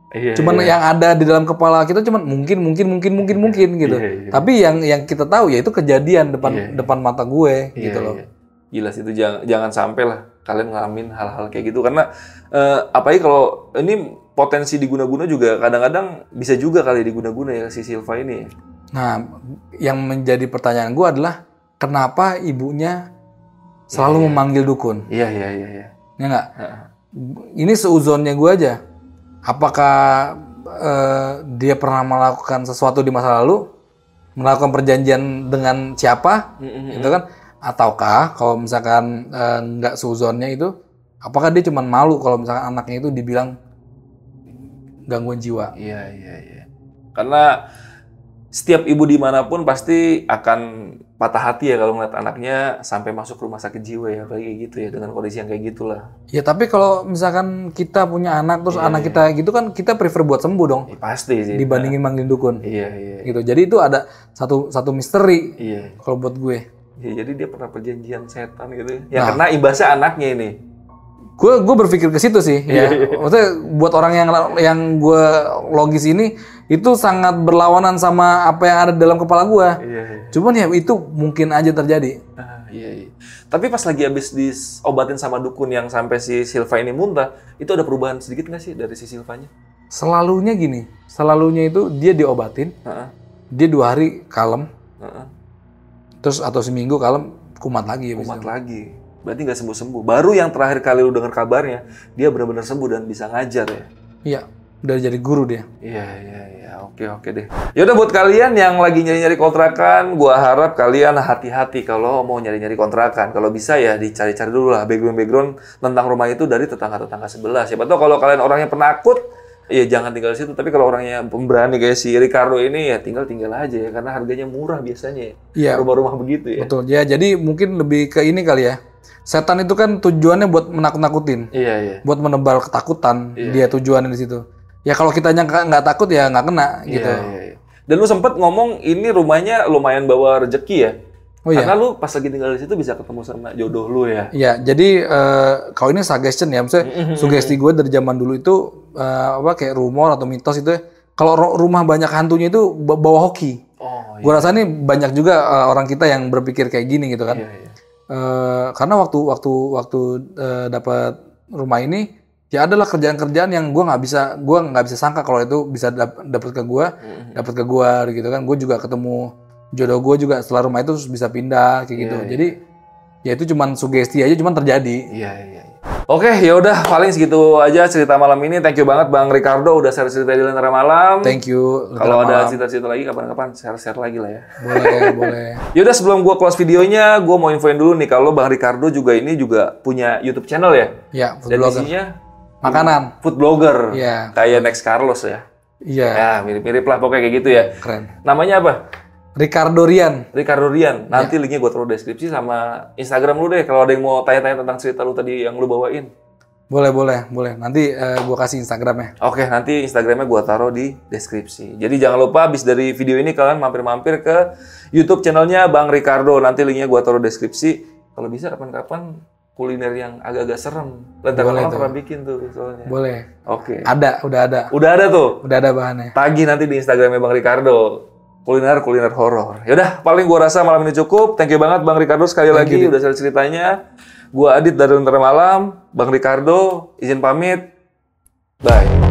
Iya, 0.10 0.34
cuman 0.42 0.58
iya. 0.58 0.74
yang 0.74 0.82
ada 0.98 1.14
di 1.14 1.22
dalam 1.22 1.46
kepala 1.46 1.86
kita 1.86 2.02
cuman 2.02 2.26
mungkin, 2.26 2.66
mungkin, 2.66 2.86
mungkin, 2.90 3.14
mungkin, 3.14 3.38
mungkin 3.38 3.70
gitu. 3.78 3.98
Iya, 4.02 4.10
iya. 4.26 4.30
Tapi 4.34 4.52
yang 4.58 4.82
yang 4.82 5.02
kita 5.06 5.30
tahu 5.30 5.54
ya 5.54 5.62
itu 5.62 5.70
kejadian 5.70 6.34
depan 6.34 6.52
Iya, 6.58 6.66
iya. 6.66 6.76
depan 6.82 6.98
mata 6.98 7.22
gue 7.22 7.70
Iya, 7.78 7.84
gitu 7.94 8.00
loh. 8.02 8.16
iya. 8.18 8.26
Gila 8.70 8.90
sih 8.90 9.02
itu 9.06 9.14
jangan 9.14 9.46
jangan 9.46 9.70
sampai 9.70 10.04
lah 10.10 10.20
kalian 10.46 10.74
ngalamin 10.74 11.14
hal-hal 11.14 11.54
kayak 11.54 11.70
gitu 11.70 11.86
karena 11.86 12.10
eh, 12.50 12.80
apalagi 12.90 13.22
kalau 13.22 13.70
ini 13.78 14.18
potensi 14.34 14.82
diguna-guna 14.82 15.30
juga 15.30 15.62
kadang-kadang 15.62 16.26
bisa 16.34 16.58
juga 16.58 16.82
kali 16.82 17.06
diguna-guna 17.06 17.54
ya 17.54 17.66
si 17.70 17.86
Silva 17.86 18.18
ini. 18.18 18.50
Nah, 18.90 19.22
yang 19.78 20.02
menjadi 20.02 20.50
pertanyaan 20.50 20.98
gue 20.98 21.06
adalah 21.06 21.46
kenapa 21.78 22.42
ibunya 22.42 23.14
selalu 23.86 24.26
memanggil 24.26 24.66
dukun? 24.66 25.06
Iya 25.14 25.30
iya 25.30 25.48
iya 25.54 25.68
iya. 25.70 25.88
Ya 26.18 26.26
nggak? 26.26 26.46
Ini 27.58 27.74
seuzonnya 27.78 28.34
gue 28.34 28.50
aja. 28.50 28.74
Apakah 29.44 29.96
eh, 30.68 31.32
dia 31.58 31.76
pernah 31.80 32.04
melakukan 32.04 32.68
sesuatu 32.68 33.00
di 33.00 33.12
masa 33.12 33.40
lalu, 33.40 33.72
melakukan 34.36 34.72
perjanjian 34.72 35.48
dengan 35.52 35.96
siapa, 36.00 36.60
Mm-mm. 36.60 37.00
gitu 37.00 37.08
kan? 37.12 37.28
Ataukah 37.60 38.40
kalau 38.40 38.56
misalkan 38.56 39.28
nggak 39.84 40.00
seuzonnya 40.00 40.48
itu, 40.48 40.80
apakah 41.20 41.52
dia 41.52 41.68
cuma 41.68 41.84
malu 41.84 42.16
kalau 42.24 42.40
misalkan 42.40 42.72
anaknya 42.72 43.04
itu 43.04 43.10
dibilang 43.12 43.60
gangguan 45.10 45.44
jiwa? 45.44 45.76
Iya 45.76 46.08
iya 46.16 46.36
iya. 46.40 46.64
Karena 47.12 47.68
setiap 48.50 48.82
ibu 48.84 49.06
di 49.06 49.22
mana 49.22 49.46
pun 49.46 49.62
pasti 49.62 50.26
akan 50.26 50.60
patah 51.22 51.54
hati 51.54 51.70
ya 51.70 51.78
kalau 51.78 51.94
ngeliat 51.94 52.18
anaknya 52.18 52.58
sampai 52.82 53.14
masuk 53.14 53.38
rumah 53.38 53.62
sakit 53.62 53.78
jiwa 53.78 54.08
ya, 54.10 54.24
kayak 54.26 54.54
gitu 54.66 54.76
ya 54.82 54.90
dengan 54.90 55.14
kondisi 55.14 55.38
yang 55.38 55.46
kayak 55.46 55.70
gitulah. 55.70 56.10
Ya 56.34 56.42
tapi 56.42 56.66
kalau 56.66 57.06
misalkan 57.06 57.70
kita 57.70 58.10
punya 58.10 58.42
anak 58.42 58.66
terus 58.66 58.82
Iya, 58.82 58.90
anak 58.90 59.02
kita 59.06 59.22
gitu 59.38 59.50
kan 59.54 59.70
kita 59.70 59.94
prefer 59.94 60.26
buat 60.26 60.42
sembuh 60.42 60.66
dong 60.66 60.84
Ya, 60.90 60.98
pasti 60.98 61.46
sih. 61.46 61.56
dibandingin 61.56 62.02
manggil 62.02 62.26
dukun 62.26 62.66
Iya 62.66 62.88
iya 62.90 63.18
gitu. 63.22 63.40
Jadi 63.46 63.62
itu 63.70 63.78
ada 63.78 64.10
satu 64.34 64.74
satu 64.74 64.90
misteri 64.90 65.54
iya. 65.60 65.94
kalau 66.02 66.18
buat 66.18 66.34
gue. 66.34 66.58
Ya, 67.00 67.12
jadi 67.24 67.32
dia 67.32 67.48
pernah 67.48 67.70
perjanjian 67.70 68.28
setan 68.28 68.74
gitu. 68.74 69.08
Ya 69.08 69.24
Nah. 69.24 69.26
karena 69.32 69.46
imbasnya 69.54 69.88
anaknya 69.94 70.28
ini. 70.36 70.50
Gue 71.40 71.64
gue 71.64 71.76
berpikir 71.80 72.12
ke 72.12 72.20
situ 72.20 72.44
sih 72.44 72.68
Iya, 72.68 72.84
ya. 72.92 73.16
Maksudnya 73.16 73.48
buat 73.80 73.96
orang 73.96 74.12
yang 74.12 74.30
yang 74.60 74.80
gue 75.00 75.24
logis 75.72 76.04
ini 76.04 76.36
itu 76.68 76.90
sangat 77.00 77.40
berlawanan 77.42 77.96
sama 77.96 78.46
apa 78.46 78.64
yang 78.68 78.78
ada 78.84 78.94
dalam 78.94 79.16
kepala 79.16 79.48
gue. 79.48 79.70
Iya 79.88 80.02
iya. 80.04 80.20
Cuman 80.36 80.54
ya 80.54 80.66
itu 80.76 80.94
mungkin 81.00 81.56
aja 81.56 81.72
terjadi. 81.72 82.20
Ah, 82.36 82.68
iya, 82.70 83.08
iya. 83.08 83.10
Tapi 83.50 83.66
pas 83.72 83.82
lagi 83.82 84.06
habis 84.06 84.30
diobatin 84.30 85.18
sama 85.18 85.42
dukun 85.42 85.74
yang 85.74 85.90
sampai 85.90 86.22
si 86.22 86.46
Silva 86.46 86.78
ini 86.78 86.94
muntah, 86.94 87.34
itu 87.58 87.74
ada 87.74 87.82
perubahan 87.82 88.22
sedikit 88.22 88.46
nggak 88.46 88.62
sih 88.62 88.78
dari 88.78 88.94
si 88.94 89.10
Silvanya? 89.10 89.50
Selalunya 89.90 90.54
gini, 90.54 90.86
selalunya 91.10 91.66
itu 91.66 91.90
dia 91.90 92.14
diobatin, 92.14 92.70
Heeh, 92.86 93.08
dia 93.50 93.66
dua 93.66 93.98
hari 93.98 94.22
kalem, 94.30 94.70
heeh. 95.02 95.26
terus 96.22 96.46
atau 96.46 96.62
seminggu 96.62 97.02
kalem 97.02 97.34
kumat 97.58 97.90
lagi 97.90 98.14
Kumat 98.14 98.46
lagi. 98.46 98.94
Berarti 99.30 99.46
nggak 99.46 99.60
sembuh-sembuh. 99.62 100.02
Baru 100.02 100.34
yang 100.34 100.50
terakhir 100.50 100.82
kali 100.82 101.06
lu 101.06 101.14
dengar 101.14 101.30
kabarnya, 101.30 101.86
dia 102.18 102.34
benar-benar 102.34 102.66
sembuh 102.66 102.90
dan 102.90 103.06
bisa 103.06 103.30
ngajar 103.30 103.70
ya. 103.70 103.84
Iya, 104.26 104.42
udah 104.82 104.96
jadi 104.98 105.18
guru 105.22 105.46
dia. 105.46 105.70
Iya, 105.86 106.06
iya, 106.18 106.42
iya. 106.58 106.72
Oke, 106.82 107.06
oke 107.06 107.30
deh. 107.30 107.46
Ya 107.78 107.86
udah 107.86 107.94
buat 107.94 108.10
kalian 108.10 108.58
yang 108.58 108.82
lagi 108.82 109.06
nyari-nyari 109.06 109.38
kontrakan, 109.38 110.18
gua 110.18 110.42
harap 110.42 110.74
kalian 110.74 111.14
hati-hati 111.22 111.86
kalau 111.86 112.26
mau 112.26 112.42
nyari-nyari 112.42 112.74
kontrakan. 112.74 113.30
Kalau 113.30 113.54
bisa 113.54 113.78
ya 113.78 114.02
dicari-cari 114.02 114.50
dulu 114.50 114.74
lah 114.74 114.90
background-background 114.90 115.62
tentang 115.78 116.06
rumah 116.10 116.26
itu 116.26 116.50
dari 116.50 116.66
tetangga-tetangga 116.66 117.30
sebelah. 117.30 117.70
Siapa 117.70 117.86
tahu 117.86 118.02
kalau 118.02 118.18
kalian 118.18 118.42
orangnya 118.42 118.66
penakut, 118.66 119.22
ya 119.70 119.86
jangan 119.86 120.10
tinggal 120.10 120.34
di 120.34 120.42
situ. 120.42 120.58
Tapi 120.58 120.74
kalau 120.74 120.90
orangnya 120.90 121.22
pemberani 121.22 121.78
kayak 121.78 121.94
si 121.94 122.18
Ricardo 122.18 122.58
ini 122.58 122.90
ya 122.90 122.98
tinggal-tinggal 122.98 123.54
aja 123.54 123.78
ya 123.78 123.90
karena 123.94 124.10
harganya 124.18 124.50
murah 124.50 124.82
biasanya 124.82 125.22
ya. 125.22 125.36
Iya, 125.54 125.72
Rumah-rumah 125.78 126.18
begitu 126.18 126.50
ya. 126.50 126.66
betul. 126.66 126.90
Ya, 126.90 127.06
jadi 127.06 127.38
mungkin 127.38 127.78
lebih 127.78 128.10
ke 128.10 128.26
ini 128.26 128.42
kali 128.42 128.66
ya. 128.66 128.82
Setan 129.30 129.62
itu 129.62 129.78
kan 129.78 130.02
tujuannya 130.02 130.50
buat 130.50 130.74
menakut-nakutin, 130.74 131.54
Iya, 131.54 131.74
iya. 131.78 131.96
buat 132.02 132.18
menebar 132.18 132.66
ketakutan. 132.66 133.38
Iya. 133.38 133.52
Dia 133.54 133.66
tujuannya 133.70 134.10
di 134.10 134.18
situ. 134.18 134.42
Ya 134.82 134.98
kalau 134.98 135.14
kita 135.14 135.30
nggak 135.30 135.70
nggak 135.70 135.84
takut 135.86 136.10
ya 136.10 136.26
nggak 136.28 136.46
kena 136.50 136.68
gitu. 136.90 137.06
Iya, 137.06 137.22
iya, 137.30 137.42
iya. 137.46 137.56
Dan 137.86 137.96
lu 137.98 138.06
sempet 138.06 138.34
ngomong 138.34 138.82
ini 138.82 139.10
rumahnya 139.10 139.70
lumayan 139.70 140.10
bawa 140.10 140.42
rezeki 140.42 140.78
ya. 140.80 140.92
Oh 141.40 141.54
iya. 141.54 141.62
Karena 141.62 141.74
lu 141.74 141.96
pas 141.96 142.10
lagi 142.10 142.28
tinggal 142.28 142.52
di 142.52 142.60
situ 142.60 142.74
bisa 142.74 142.94
ketemu 142.94 143.22
sama 143.22 143.54
jodoh 143.54 143.86
lu 143.86 144.10
ya. 144.10 144.34
Iya, 144.34 144.52
jadi 144.60 144.88
eh, 145.06 145.54
kalau 145.72 145.94
ini 145.94 146.02
suggestion 146.02 146.50
ya, 146.50 146.60
maksudnya 146.60 146.90
Mm-hmm. 146.90 147.16
sugesti 147.16 147.54
gue 147.54 147.72
dari 147.72 147.88
zaman 147.88 148.18
dulu 148.18 148.34
itu 148.34 148.56
eh, 148.92 149.30
apa 149.38 149.54
kayak 149.54 149.74
rumor 149.74 150.10
atau 150.12 150.26
mitos 150.26 150.58
itu, 150.58 150.74
ya, 150.74 150.82
kalau 151.14 151.38
rumah 151.54 151.86
banyak 151.86 152.10
hantunya 152.10 152.50
itu 152.50 152.74
ba- 152.74 152.98
bawa 152.98 153.30
hoki. 153.30 153.62
Oh, 153.80 154.20
Gue 154.20 154.36
rasa 154.36 154.52
nih 154.52 154.68
banyak 154.68 155.16
juga 155.16 155.40
uh, 155.40 155.72
orang 155.72 155.88
kita 155.88 156.04
yang 156.04 156.28
berpikir 156.28 156.68
kayak 156.68 156.84
gini 156.86 157.08
gitu 157.08 157.24
kan. 157.24 157.40
iya, 157.40 157.48
iya. 157.56 157.69
Eh, 158.10 158.68
karena 158.74 158.96
waktu 158.98 159.20
waktu 159.22 159.52
waktu 159.72 160.00
eh, 160.34 160.68
dapat 160.68 161.14
rumah 161.48 161.78
ini 161.78 162.10
ya 162.50 162.66
adalah 162.66 162.84
kerjaan-kerjaan 162.84 163.50
yang 163.50 163.70
gue 163.70 163.84
nggak 163.86 164.02
bisa 164.02 164.34
gue 164.36 164.58
nggak 164.66 164.84
bisa 164.84 164.98
sangka 164.98 165.22
kalau 165.22 165.38
itu 165.40 165.70
bisa 165.70 165.88
dap- 165.90 166.26
dapat 166.26 166.50
ke 166.52 166.64
gue 166.64 166.86
Mm-hmm. 166.90 167.38
dapat 167.38 167.54
ke 167.54 167.64
gue 167.64 167.90
gitu 168.12 168.28
kan 168.28 168.42
gue 168.42 168.56
juga 168.58 168.76
ketemu 168.78 169.18
jodoh 169.70 170.00
gue 170.00 170.16
juga 170.20 170.36
setelah 170.40 170.66
rumah 170.66 170.82
itu 170.82 170.92
terus 170.92 171.06
bisa 171.08 171.30
pindah 171.30 171.86
kayak 171.86 171.98
gitu 172.00 172.16
Iya, 172.16 172.18
iya. 172.20 172.30
jadi 172.32 172.48
ya 173.22 173.32
itu 173.32 173.44
cuman 173.48 173.70
sugesti 173.74 174.18
aja 174.20 174.34
cuman 174.34 174.54
terjadi 174.56 174.98
Iya, 175.14 175.30
iya, 175.36 175.62
iya. 175.62 175.64
Oke, 176.06 176.26
ya 176.42 176.58
udah 176.58 176.90
paling 176.90 177.14
segitu 177.14 177.38
aja 177.58 177.86
cerita 177.86 178.18
malam 178.18 178.42
ini. 178.42 178.58
Thank 178.58 178.82
you 178.82 178.86
banget 178.86 179.08
Bang 179.08 179.30
Ricardo 179.30 179.78
udah 179.78 179.94
share 179.94 180.10
cerita 180.10 180.34
di 180.34 180.42
Lentera 180.42 180.68
Malam. 180.68 181.22
thank 181.22 181.46
you 181.46 181.86
Kalau 181.94 182.26
ada 182.26 182.50
cerita-cerita 182.50 182.90
lagi 182.90 183.06
kapan-kapan 183.06 183.54
share-share 183.54 183.94
lagi 183.94 184.18
lah 184.18 184.32
ya. 184.32 184.42
boleh 184.60 185.14
boleh 185.22 185.50
Yaudah 185.78 185.94
sebelum 185.94 186.26
gua 186.26 186.34
close 186.34 186.58
videonya, 186.58 187.22
gua 187.22 187.38
mau 187.38 187.50
infoin 187.50 187.78
dulu 187.78 187.94
nih 187.94 188.10
kalau 188.10 188.34
Bang 188.34 188.50
Ricardo 188.50 188.90
juga 188.90 189.14
ini 189.14 189.38
juga 189.38 189.78
punya 189.80 190.18
YouTube 190.20 190.50
channel 190.50 190.74
ya. 190.74 190.88
ya 191.14 191.28
food 191.38 191.54
Dan 191.54 191.58
blogger 191.62 191.82
isinya 191.86 192.04
makanan 192.60 193.02
food 193.22 193.36
blogger. 193.38 193.78
Iya. 193.94 194.34
Kayak 194.34 194.60
Next 194.66 194.82
Carlos 194.82 195.22
ya. 195.22 195.46
iya 195.80 196.10
Ya, 196.12 196.32
mirip-mirip 196.42 196.84
lah 196.84 196.98
pokoknya 196.98 197.22
kayak 197.22 197.36
gitu 197.38 197.50
ya. 197.54 197.64
keren 197.78 198.10
Namanya 198.26 198.66
apa? 198.66 198.74
Ricardo 199.34 199.84
Rian 199.84 200.28
Ricardo 200.32 200.68
Rian. 200.68 201.08
Nanti 201.08 201.36
Iya. 201.36 201.42
linknya 201.42 201.60
gua 201.60 201.70
taruh 201.70 201.86
deskripsi 201.86 202.28
sama 202.28 202.58
Instagram 202.96 203.36
lu 203.36 203.48
deh 203.48 203.64
kalau 203.64 203.84
ada 203.84 203.92
yang 203.92 204.02
mau 204.02 204.22
tanya-tanya 204.22 204.62
tentang 204.62 204.78
cerita 204.78 205.02
lu 205.02 205.14
tadi 205.14 205.44
yang 205.44 205.56
lu 205.56 205.66
bawain. 205.66 206.10
boleh 206.66 206.94
boleh 206.94 207.26
boleh 207.28 207.54
nanti 207.56 207.90
eh, 207.90 208.22
gua 208.24 208.38
kasih 208.38 208.62
instagramnya 208.62 209.18
Oke, 209.20 209.42
nanti 209.44 209.82
Instagramnya 209.82 210.24
gua 210.24 210.42
taruh 210.44 210.70
di 210.70 210.94
deskripsi. 211.08 211.76
Jadi 211.76 211.96
jangan 211.98 212.22
lupa 212.22 212.46
habis 212.46 212.62
dari 212.62 212.92
video 212.92 213.18
ini 213.18 213.34
kalian 213.34 213.58
mampir-mampir 213.58 214.22
ke 214.22 214.54
YouTube 214.92 215.20
channelnya 215.20 215.66
Bang 215.66 215.90
Ricardo. 215.90 216.38
Nanti 216.38 216.62
linknya 216.62 216.86
gua 216.86 217.02
taruh 217.02 217.18
deskripsi. 217.18 217.72
Kalau 218.14 218.28
bisa 218.28 218.50
kapan-kapan 218.50 219.18
kuliner 219.52 219.92
yang 219.92 220.14
agak-agak 220.20 220.56
serem. 220.56 220.90
Lentera 221.20 221.48
Boleh 221.48 221.64
tuh. 221.64 221.72
pernah 221.74 221.92
bikin 221.92 222.18
tuh 222.22 222.38
soalnya. 222.50 222.86
boleh 222.86 223.18
Oke. 223.46 223.76
ada 223.82 224.22
udah 224.22 224.40
ada 224.42 224.60
Udah 224.70 224.90
ada 224.94 225.06
tuh. 225.08 225.30
udah 225.42 225.58
ada 225.58 225.70
bahannya 225.72 226.10
Tagih 226.14 226.46
nanti 226.46 226.64
di 226.64 226.78
Instagramnya 226.78 227.18
Bang 227.18 227.34
Ricardo. 227.34 227.78
Kuliner 228.48 228.82
kuliner 228.82 229.14
horor. 229.14 229.62
Yaudah, 229.68 230.02
paling 230.02 230.26
gua 230.26 230.50
rasa 230.50 230.66
malam 230.66 230.82
ini 230.88 230.96
cukup. 230.96 231.38
Thank 231.38 231.54
you 231.54 231.60
banget 231.62 231.86
Bang 231.86 232.00
Ricardo 232.00 232.26
sekali 232.26 232.50
lagi 232.50 232.88
udah 232.88 233.00
share 233.00 233.18
ceritanya. 233.18 233.94
Gua 234.30 234.62
Adit 234.62 234.78
dari 234.78 234.94
Lentera 234.94 235.18
Malam, 235.18 235.90
Bang 235.90 236.10
Ricardo 236.14 236.94
izin 237.02 237.18
pamit. 237.18 237.74
Bye. 238.62 239.09